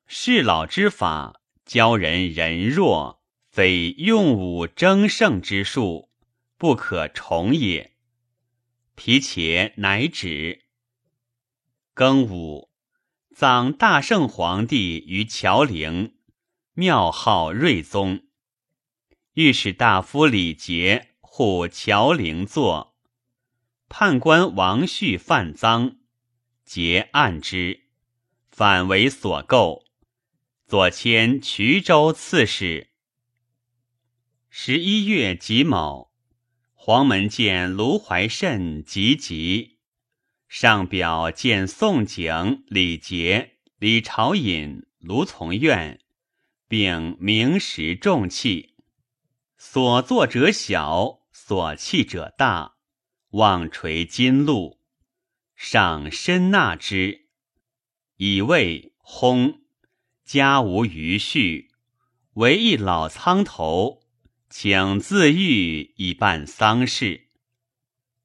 [0.06, 6.10] 事老之法，教人人弱，非用武争胜之术，
[6.58, 7.94] 不可重也。
[8.94, 10.64] 皮且乃止。
[11.94, 12.68] 庚午，
[13.34, 16.16] 葬大圣皇帝于乔陵，
[16.74, 18.24] 庙号睿宗。
[19.32, 22.94] 御史大夫李杰护乔陵坐，
[23.88, 25.96] 判官王旭犯赃，
[26.68, 27.84] 结案之，
[28.50, 29.86] 反为所构，
[30.66, 32.90] 左迁衢州刺史。
[34.50, 36.12] 十一月己卯。
[36.74, 39.78] 黄门见卢怀慎急急，
[40.46, 45.98] 上表见宋景、李杰、李朝隐、卢从愿，
[46.68, 48.74] 并明实重器。
[49.56, 52.74] 所作者小，所弃者大，
[53.30, 54.77] 望垂金禄，
[55.60, 57.26] 上深纳之，
[58.16, 59.58] 以谓薨，
[60.24, 61.72] 家无余序，
[62.34, 64.04] 唯一老苍头。
[64.48, 67.26] 请自愈以办丧事。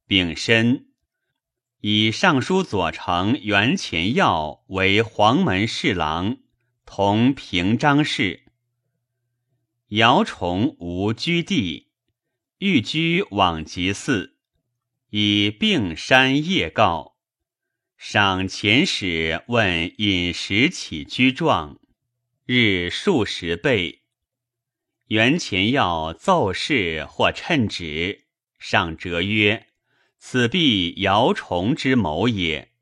[0.05, 0.89] 丙申，
[1.81, 6.37] 以尚书左丞袁前耀为黄门侍郎，
[6.85, 8.45] 同平章事。
[9.87, 11.89] 姚崇无居地，
[12.59, 14.37] 欲居往极寺，
[15.09, 17.12] 以病山夜告。
[18.05, 21.79] 赏钱使问饮食起居状，
[22.45, 24.01] 日数十倍。
[25.07, 28.25] 元前要奏事或称旨，
[28.59, 29.67] 上折曰
[30.19, 32.73] ：“此必姚崇之谋也。”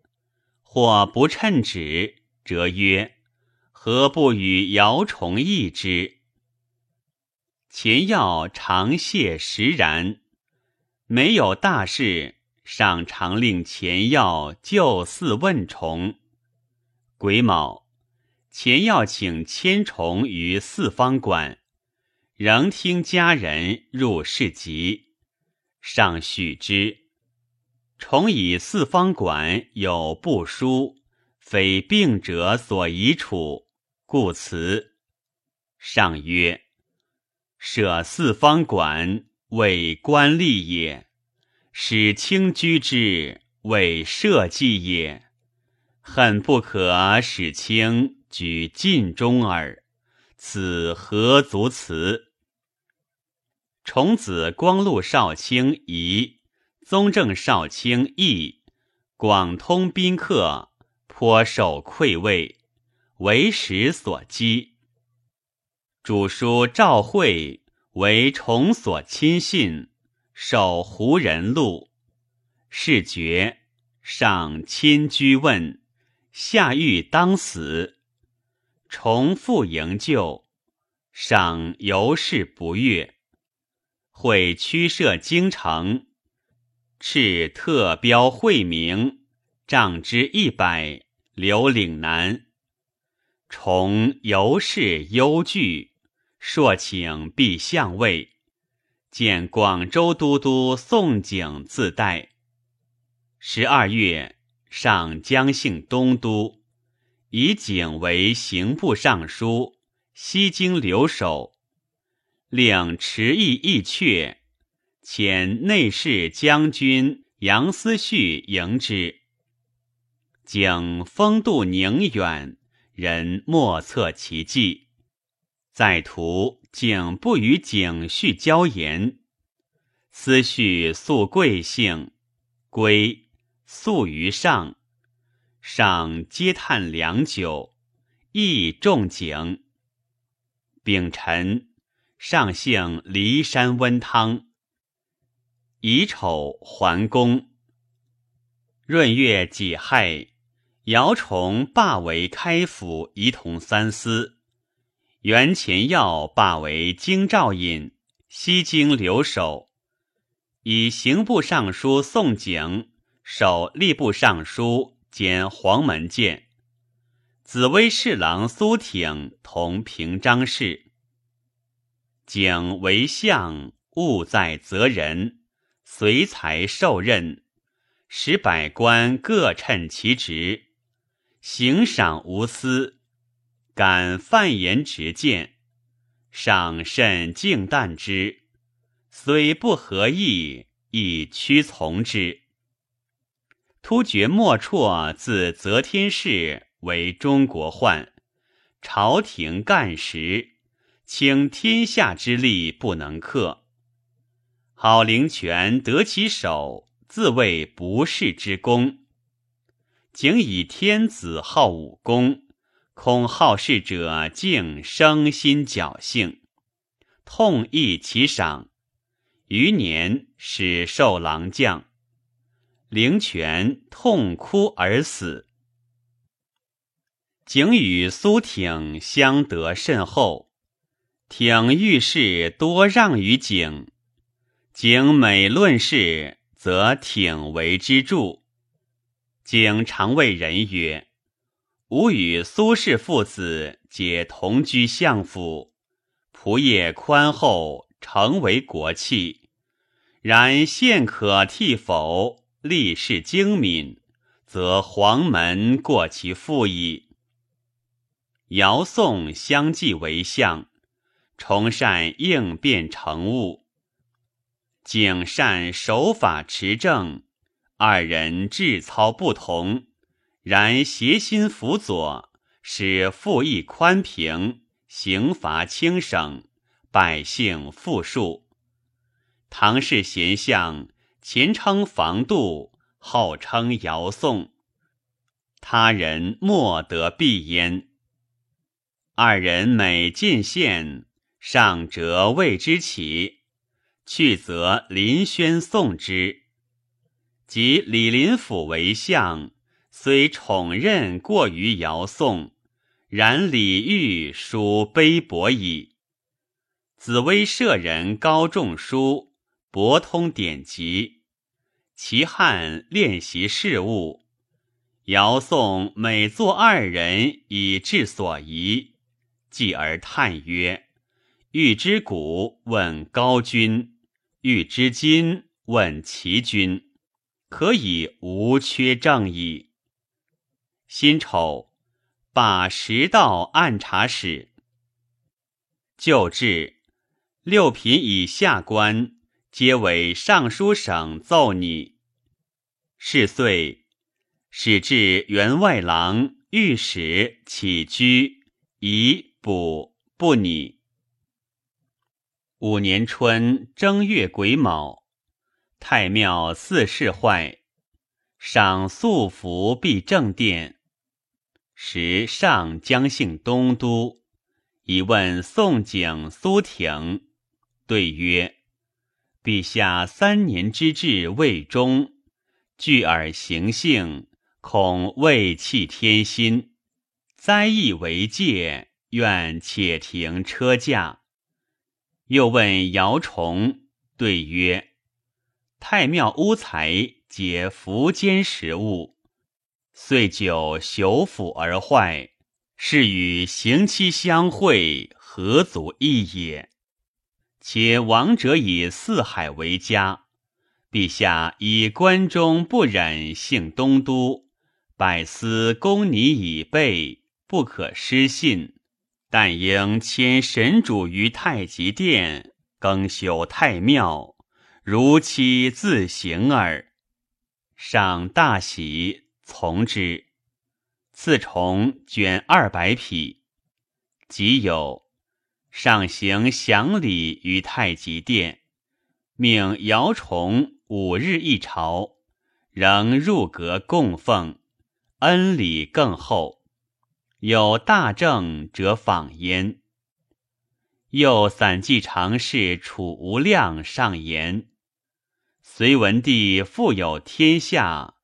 [0.63, 3.17] 或不称旨，折曰
[3.71, 6.17] ：“何不与姚崇议之？”
[7.69, 10.21] 前要常谢实然，
[11.05, 12.39] 没有大事，
[12.73, 16.17] 上常令钱要就寺问虫。
[17.17, 17.85] 癸卯，
[18.49, 21.59] 钱要请千虫于四方馆。
[22.37, 25.15] 仍听家人入市集，
[25.81, 27.09] 上许之。
[27.99, 30.95] 重以四方馆有不书，
[31.39, 33.67] 非病者所宜处，
[34.05, 34.95] 故辞。
[35.77, 36.61] 上曰
[37.59, 41.10] ：“舍四方馆为官吏也，
[41.71, 45.23] 使卿居之为社稷也，
[45.99, 49.83] 恨不可使卿居尽中耳。
[50.37, 52.31] 此何足辞？”
[53.85, 56.39] 重子光禄少卿仪
[56.85, 58.61] 宗正少卿义，
[59.15, 60.71] 广通宾客，
[61.07, 62.57] 颇受馈位，
[63.19, 64.71] 为时所讥。
[66.03, 67.63] 主书赵惠
[67.93, 69.90] 为崇所亲信，
[70.33, 71.91] 守胡人路，
[72.69, 73.59] 是觉
[74.01, 75.81] 上亲居问，
[76.31, 77.99] 下狱当死，
[78.89, 80.47] 重复营救，
[81.11, 83.15] 上尤是不悦。
[84.09, 86.07] 会驱设京城，
[86.99, 89.25] 敕特标惠明，
[89.67, 91.01] 杖之一百，
[91.33, 92.45] 留岭南。
[93.49, 95.91] 崇尤是忧惧，
[96.39, 98.30] 朔请必相位，
[99.11, 102.29] 见广州都督宋景自带。
[103.39, 104.37] 十二月，
[104.69, 106.61] 上江姓东都，
[107.31, 109.77] 以景为刑部尚书、
[110.13, 111.51] 西京留守。
[112.47, 114.37] 令迟邑义阙，
[115.03, 119.23] 遣内侍将军杨思绪迎之。
[120.45, 122.55] 景风度宁远，
[122.93, 124.87] 人莫测其迹。
[125.73, 129.19] 在途景不与景绪交言。
[130.11, 132.11] 思绪素贵姓，
[132.69, 133.29] 归
[133.65, 134.75] 宿于上，
[135.61, 137.75] 上嗟叹良久，
[138.31, 139.63] 亦重景。
[140.83, 141.67] 丙辰。
[142.17, 144.45] 上姓骊山温汤。
[145.79, 147.49] 乙丑桓公。
[148.85, 150.27] 闰月己亥，
[150.83, 154.40] 姚崇罢为开府仪同三司，
[155.21, 157.91] 袁前耀罢为京兆尹，
[158.27, 159.69] 西京留守，
[160.63, 162.89] 以刑部尚书宋景
[163.21, 166.47] 守吏部尚书兼黄门监。
[167.43, 170.91] 紫薇侍郎苏挺同平章事。
[172.25, 175.41] 景为相，务在责人，
[175.85, 177.43] 随才受任，
[178.07, 180.63] 使百官各称其职，
[181.41, 183.00] 行赏无私，
[183.83, 185.53] 敢犯言直谏，
[186.29, 188.43] 赏甚敬惮之，
[189.09, 192.41] 虽不合意，亦屈从之。
[193.81, 198.13] 突厥莫辍自则天氏为中国患，
[198.83, 200.57] 朝廷干时。
[201.03, 203.63] 倾天下之力不能克，
[204.75, 208.99] 郝灵权得其手，自谓不世之功。
[210.13, 212.43] 仅以天子好武功，
[212.93, 216.41] 恐好事者竟生心侥幸，
[217.25, 218.69] 痛议其赏。
[219.47, 221.85] 余年使受郎将，
[222.89, 225.47] 灵泉痛哭而死。
[227.45, 230.49] 景与苏挺相得甚厚。
[231.27, 233.87] 挺遇事多让于景，
[234.73, 238.43] 景每论事，则挺为之助。
[239.43, 241.07] 景常谓人曰
[241.91, 245.73] ：“吾与苏氏父子皆同居相府，
[246.33, 249.49] 仆业宽厚，诚为国器。
[250.21, 252.45] 然现可替否？
[252.61, 253.99] 立事精敏，
[254.45, 257.09] 则黄门过其父矣。”
[258.55, 260.69] 尧宋相继为相。
[261.37, 263.65] 崇善应变成物，
[264.85, 267.23] 景善守法持政，
[267.75, 269.87] 二人志操不同，
[270.43, 272.31] 然协心辅佐，
[272.61, 276.43] 使赋役宽平，刑罚轻省，
[276.91, 278.47] 百姓富庶。
[279.49, 280.87] 唐氏贤相，
[281.21, 284.51] 前称房度，后称尧宋，
[285.59, 287.87] 他人莫得避焉。
[289.15, 291.05] 二人每进献。
[291.39, 293.39] 上折谓之起，
[294.05, 296.43] 去则林轩送之。
[297.47, 299.49] 及李林甫为相，
[300.03, 302.53] 虽宠任过于尧宋，
[303.07, 305.91] 然礼遇属卑薄矣。
[306.97, 309.31] 紫薇舍人高仲书，
[309.69, 311.21] 博通典籍，
[311.93, 314.25] 其汉练习事务。
[315.05, 318.95] 尧宋每作二人以治所宜，
[319.51, 320.85] 继而叹曰。
[321.51, 323.91] 欲知古，问高君；
[324.41, 326.89] 欲知今，问齐君。
[327.49, 329.67] 可以无缺正矣。
[330.93, 331.71] 辛丑，
[332.33, 334.51] 罢十道按察使。
[335.97, 336.81] 旧制，
[337.43, 339.15] 六品以下官
[339.53, 341.95] 皆为尚书省奏拟。
[342.97, 343.85] 是岁，
[344.49, 348.43] 使至员外郎、御史起居
[348.79, 350.81] 以补不拟。
[352.57, 355.05] 五年春正月癸卯，
[355.79, 357.59] 太庙四事坏，
[358.37, 360.79] 赏素服必正殿。
[361.83, 364.19] 时上将姓东都，
[364.83, 367.23] 以问宋景、苏挺，
[367.87, 368.57] 对曰
[369.43, 372.13] ：“陛下三年之治未终，
[372.77, 374.27] 据尔行性，
[374.61, 376.75] 恐未弃天心，
[377.35, 381.21] 灾异为戒，愿且停车驾。”
[382.29, 383.79] 又问姚崇，
[384.15, 384.91] 对曰
[385.81, 389.17] ：“太庙屋财皆福间食物，
[390.03, 392.31] 岁久朽腐而坏，
[392.75, 396.69] 是与刑期相会，何足异也？
[397.61, 400.23] 且亡者以四海为家，
[400.91, 404.47] 陛下以关中不忍幸东都，
[404.97, 408.73] 百司公拟以备，不可失信。”
[409.29, 414.35] 但应迁神主于太极殿，更修太庙，
[414.83, 416.87] 如期自行耳。
[417.77, 419.20] 上大喜，
[419.51, 420.27] 从之。
[421.11, 423.41] 赐重卷二百匹。
[424.29, 425.03] 即有
[425.69, 428.61] 上行享礼于太极殿，
[429.35, 432.13] 命姚崇五日一朝，
[432.71, 434.57] 仍入阁供奉，
[435.19, 436.63] 恩礼更厚。
[437.39, 439.81] 有大政者访焉。
[441.09, 444.69] 又散记常侍楚无量上言：
[445.61, 448.15] 隋文帝富有天下，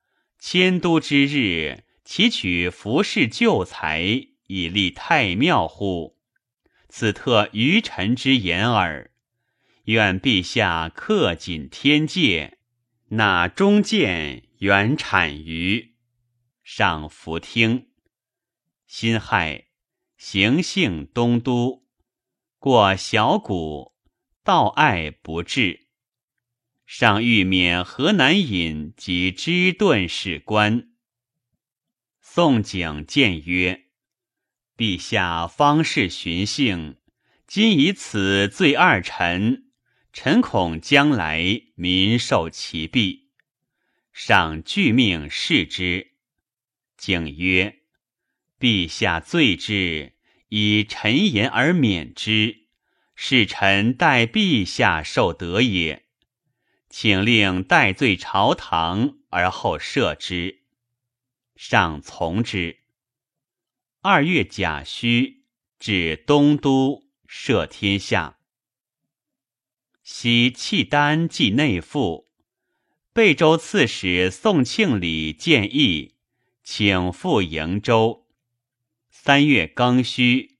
[0.49, 3.99] 迁都之日，其取服饰旧财
[4.48, 6.18] 以立太庙乎？
[6.88, 9.11] 此特愚臣之言耳。
[9.84, 12.60] 愿陛下克谨天戒，
[13.10, 15.95] 纳忠谏，原产于
[16.64, 17.90] 上福听。
[18.86, 19.65] 辛亥，
[20.15, 21.84] 行幸东都，
[22.57, 23.91] 过小谷，
[24.45, 25.87] 道爱不至。
[26.88, 30.88] 上欲免河南尹及知顿史官。
[32.22, 33.88] 宋景谏曰
[34.78, 36.96] ：“陛下方士寻幸，
[37.46, 39.66] 今以此罪二臣，
[40.14, 43.32] 臣恐将来民受其弊。”
[44.14, 46.14] 上具命视之。
[46.98, 47.80] 景曰。
[48.60, 50.14] 陛下罪之，
[50.48, 52.62] 以臣言而免之，
[53.14, 56.07] 是臣待陛下受德也。
[56.99, 60.64] 请令代罪朝堂，而后赦之。
[61.56, 62.80] 上从之。
[64.02, 65.44] 二月甲戌，
[65.78, 68.40] 至东都，赦天下。
[70.02, 72.32] 昔契丹继内附，
[73.14, 76.15] 贝州刺史宋庆礼建议，
[76.64, 78.26] 请赴瀛州。
[79.11, 80.57] 三月庚戌，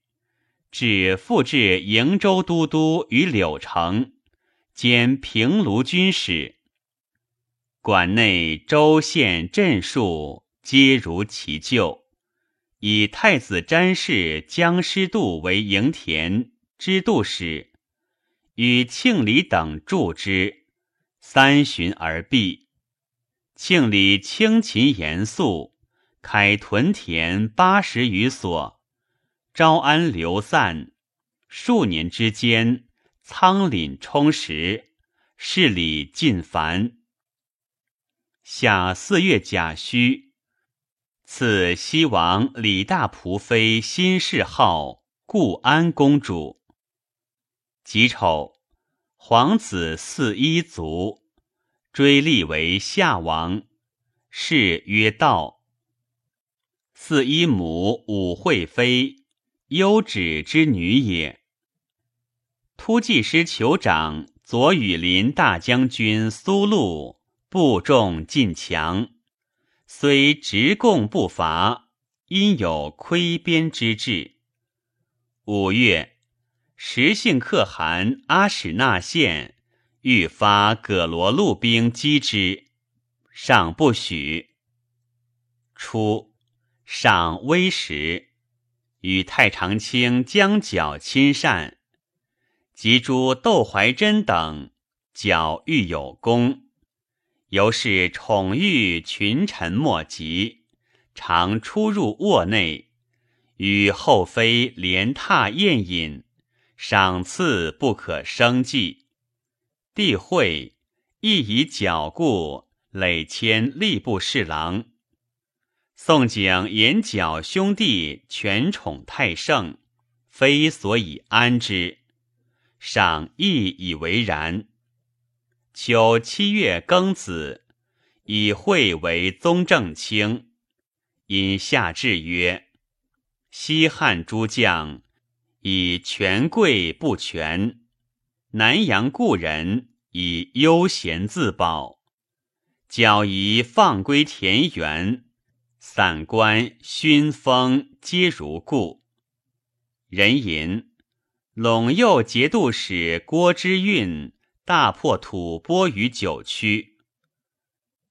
[0.70, 4.12] 至复至瀛州都督于柳城，
[4.78, 6.54] 兼平卢军使。
[7.80, 12.04] 馆内州县镇戍皆如其旧，
[12.78, 17.72] 以太子詹事江师度为营田知度使，
[18.54, 20.66] 与庆礼等助之。
[21.20, 22.68] 三旬而毕。
[23.56, 25.74] 庆礼清勤严肃。
[26.22, 28.80] 开屯田八十余所，
[29.52, 30.92] 招安流散，
[31.48, 32.84] 数年之间，
[33.30, 34.94] 仓廪充实，
[35.36, 36.96] 事理尽繁。
[38.42, 40.32] 夏四月甲戌，
[41.26, 46.62] 赐西王李大仆妃新谥号固安公主。
[47.84, 48.62] 己丑，
[49.14, 51.22] 皇子四一族，
[51.92, 53.62] 追立为夏王，
[54.30, 55.66] 谥曰道。
[56.94, 59.16] 四一母武惠妃，
[59.66, 61.42] 优止之女也。
[62.78, 69.08] 突骑师酋长左羽林大将军苏禄部众进强，
[69.86, 71.90] 虽直贡不伐，
[72.28, 74.36] 因有窥边之志。
[75.44, 76.18] 五月，
[76.76, 79.56] 时姓可汗阿史那县
[80.02, 82.68] 欲发葛罗路兵击之，
[83.32, 84.54] 上不许。
[85.74, 86.32] 初。
[86.86, 88.28] 赏微时，
[89.00, 91.77] 与太常卿将角亲善，
[92.78, 94.70] 及诸窦怀真等，
[95.12, 96.62] 矫欲有功，
[97.48, 100.62] 由是宠遇群臣莫及，
[101.12, 102.90] 常出入卧内，
[103.56, 106.22] 与后妃连榻宴饮，
[106.76, 109.06] 赏赐不可生计。
[109.92, 110.76] 帝会
[111.18, 114.84] 亦以角故，累迁吏部侍郎。
[115.96, 119.78] 宋景言角兄弟权宠太盛，
[120.28, 121.98] 非所以安之，
[122.78, 124.66] 赏亦以为然。
[125.74, 127.64] 秋七月庚子，
[128.24, 130.50] 以会为宗正卿。
[131.26, 132.68] 因下至曰
[133.50, 135.02] ：“西汉诸将
[135.60, 137.80] 以权贵不全，
[138.52, 142.00] 南阳故人以悠闲自保，
[142.88, 145.26] 矫仪放归田园，
[145.78, 149.04] 散官熏风皆如故。”
[150.08, 150.90] 人吟。
[151.58, 154.30] 陇右节度使郭之运
[154.64, 156.98] 大破吐蕃于九曲。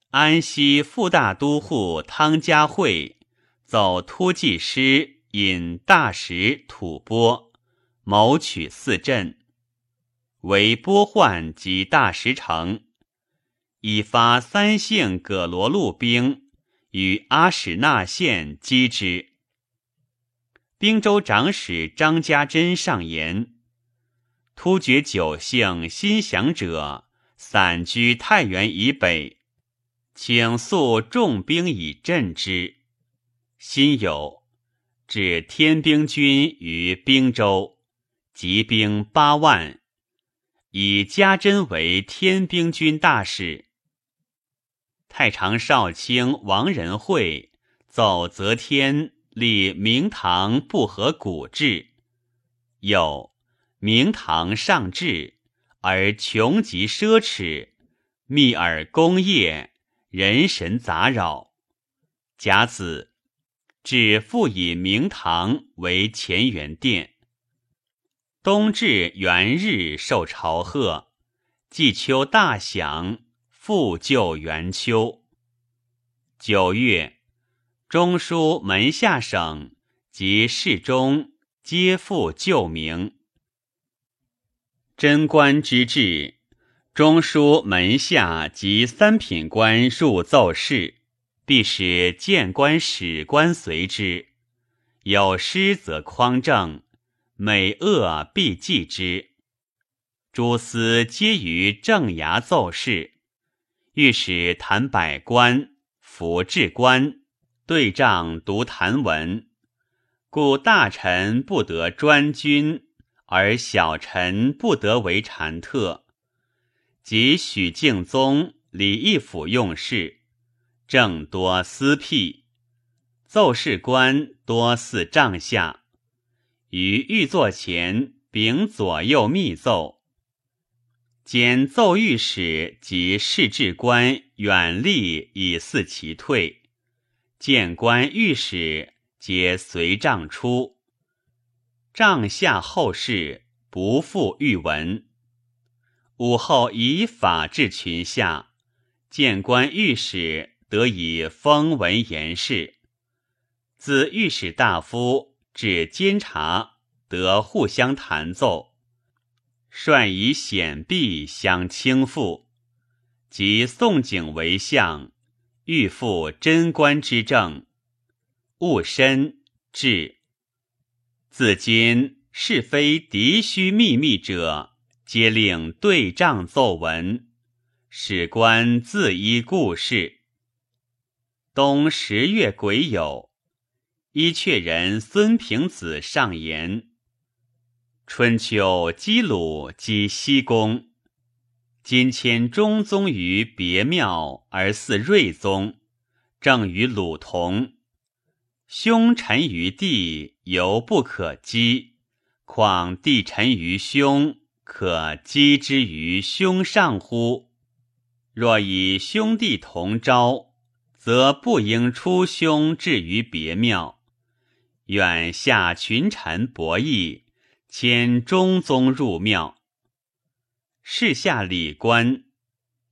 [0.09, 3.15] 安西副大都护汤家惠
[3.63, 7.53] 走突骑师引大使吐蕃，
[8.03, 9.37] 谋取四镇，
[10.41, 12.81] 为波患及大石城，
[13.79, 16.49] 以发三姓葛罗路兵
[16.91, 19.36] 与阿史那县击之。
[20.79, 23.55] 兵州长史张家珍上言：
[24.55, 27.05] 突厥九姓心降者，
[27.35, 29.39] 散居太原以北，
[30.13, 32.75] 请速重兵以镇之。
[33.57, 34.43] 心有，
[35.07, 37.79] 置天兵军于兵州，
[38.35, 39.79] 集兵八万，
[40.69, 43.65] 以家珍为天兵军大使。
[45.09, 47.51] 太常少卿王仁惠
[47.87, 49.16] 奏则天。
[49.37, 51.89] 立明堂不合古制，
[52.79, 53.35] 有
[53.77, 55.37] 明堂上制
[55.81, 57.73] 而穷极奢侈，
[58.25, 59.73] 密而工业，
[60.09, 61.53] 人神杂扰。
[62.35, 63.13] 甲子，
[63.83, 67.13] 只复以明堂为乾元殿。
[68.41, 71.11] 冬至元日受朝贺，
[71.69, 73.19] 季秋大享，
[73.51, 75.23] 复就元秋。
[76.39, 77.16] 九月。
[77.89, 79.71] 中书门下省
[80.11, 81.31] 及侍中
[81.63, 83.15] 皆复旧名。
[84.97, 86.35] 贞观之治，
[86.93, 90.95] 中书门下及三品官入奏事，
[91.45, 94.33] 必使谏官、史官随之。
[95.03, 96.83] 有失则匡正，
[97.37, 99.29] 美恶必记之。
[100.33, 103.13] 诸司皆于正衙奏事，
[103.93, 105.69] 御史谈百官，
[106.01, 107.21] 服治官。
[107.67, 109.49] 对仗读谭文，
[110.29, 112.85] 故大臣不得专君，
[113.25, 116.05] 而小臣不得为禅特。
[117.03, 120.21] 及许敬宗、李义府用事，
[120.87, 122.45] 正多私辟，
[123.25, 125.81] 奏事官多似帐下。
[126.69, 129.99] 于御座前秉左右密奏，
[131.25, 136.61] 兼奏御史及侍制官远立以祀其退。
[137.39, 140.79] 谏官御史皆随帐出，
[141.93, 145.05] 帐下后事不复御闻。
[146.17, 148.53] 午后以法治群下，
[149.11, 152.79] 谏官御史得以封文言事。
[153.77, 156.77] 自御史大夫至监察，
[157.07, 158.73] 得互相弹奏，
[159.69, 162.45] 率以显璧相倾覆，
[163.29, 165.11] 即宋景为相。
[165.67, 167.65] 欲复贞观之政，
[168.59, 169.41] 务深
[169.73, 170.19] 治。
[171.29, 177.27] 自今是非敌虚秘密者，皆令对仗奏文，
[177.89, 180.21] 史官自依故事。
[181.53, 183.27] 冬十月癸酉，
[184.13, 186.91] 伊阙人孙平子上言：
[188.05, 190.86] 春秋姬鲁及西宫。
[191.89, 195.75] 今迁中宗于别庙而祀睿宗，
[196.41, 197.75] 正与鲁同。
[198.67, 201.91] 兄臣于弟，犹不可讥；
[202.43, 204.35] 况弟臣于兄，
[204.65, 207.53] 可击之于兄上乎？
[208.33, 210.47] 若以兄弟同招，
[210.93, 214.01] 则不应出兄至于别庙。
[214.87, 217.21] 愿下群臣博弈，
[217.69, 219.56] 迁中宗入庙。
[220.89, 222.23] 世下礼官，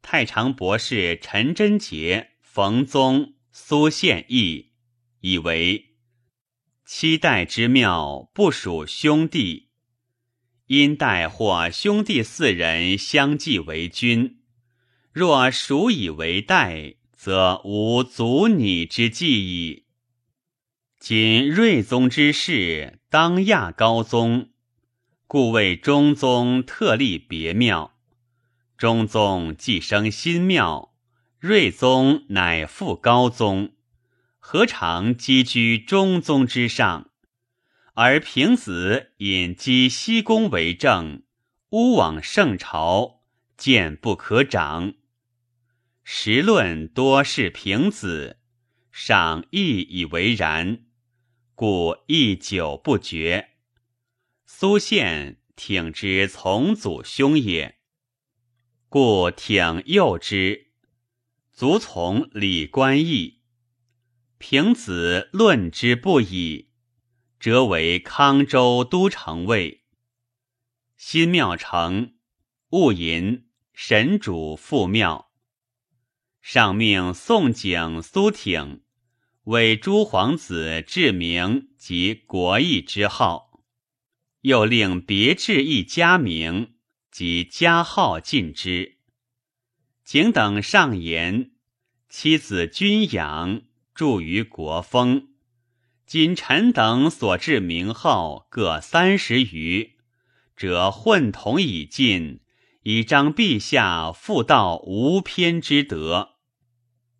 [0.01, 4.73] 太常博士陈真节、冯宗、苏献义
[5.21, 5.95] 以为
[6.85, 9.69] 七代之庙不属兄弟，
[10.67, 14.41] 因代或兄弟四人相继为君。
[15.13, 19.85] 若属以为代，则无阻你之计矣。
[20.99, 24.49] 今睿宗之事当亚高宗。
[25.27, 27.97] 故为中宗特立别庙，
[28.77, 30.93] 中宗既生新庙，
[31.39, 33.71] 睿宗乃复高宗，
[34.37, 37.09] 何尝积居中宗之上？
[37.95, 41.23] 而平子引击西宫为政，
[41.71, 43.23] 乌往圣朝，
[43.57, 44.93] 见不可长。
[46.03, 48.37] 时论多是平子，
[48.91, 50.81] 尚亦以为然，
[51.55, 53.54] 故亦久不决。
[54.57, 57.77] 苏宪挺之从祖兄也，
[58.87, 60.71] 故挺幼之，
[61.51, 63.41] 卒从李官义。
[64.37, 66.69] 平子论之不已，
[67.37, 69.83] 则为康州都城尉。
[70.95, 72.13] 新庙成，
[72.69, 75.33] 戊寅，神主复庙。
[76.41, 78.83] 上命宋景、苏挺
[79.43, 83.54] 为诸皇子治明及国义之号，
[84.45, 86.75] 又令别置一家名
[87.09, 88.97] 及家号进之。
[90.03, 91.53] 景等上言，
[92.09, 93.63] 妻子君养
[93.95, 95.29] 著于国风，
[96.05, 99.95] 今臣等所置名号各三十余，
[100.55, 102.41] 则混同已尽，
[102.83, 106.35] 以彰陛下复道无偏之德。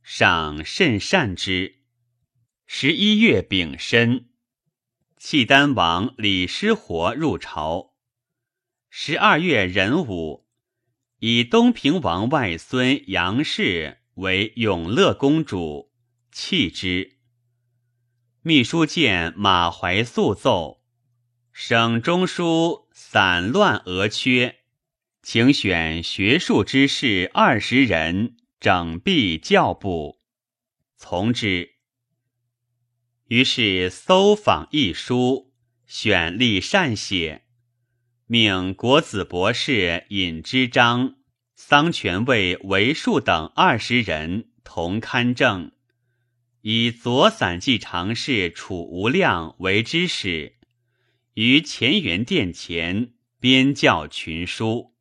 [0.04, 1.78] 赏甚善之。
[2.68, 4.30] 十一月丙申，
[5.28, 7.96] 契丹王李师活入朝。
[8.92, 10.46] 十二月壬午，
[11.18, 15.92] 以东平王外孙杨氏为永乐公主，
[16.32, 17.18] 弃之。
[18.44, 20.84] 秘书监马怀素奏：
[21.52, 24.58] 省中书散乱额缺，
[25.24, 28.38] 请选学术之士二十人。
[28.60, 30.22] 整毕教部，
[30.98, 31.75] 从之。
[33.36, 35.52] 于是搜访一书，
[35.86, 37.42] 选立善写，
[38.28, 41.16] 命国子博士尹之章、
[41.54, 45.74] 桑权尉韦树等二十人同刊正，
[46.62, 50.56] 以左散记常侍楚无量为知使，
[51.34, 54.95] 于乾元殿前编教群书。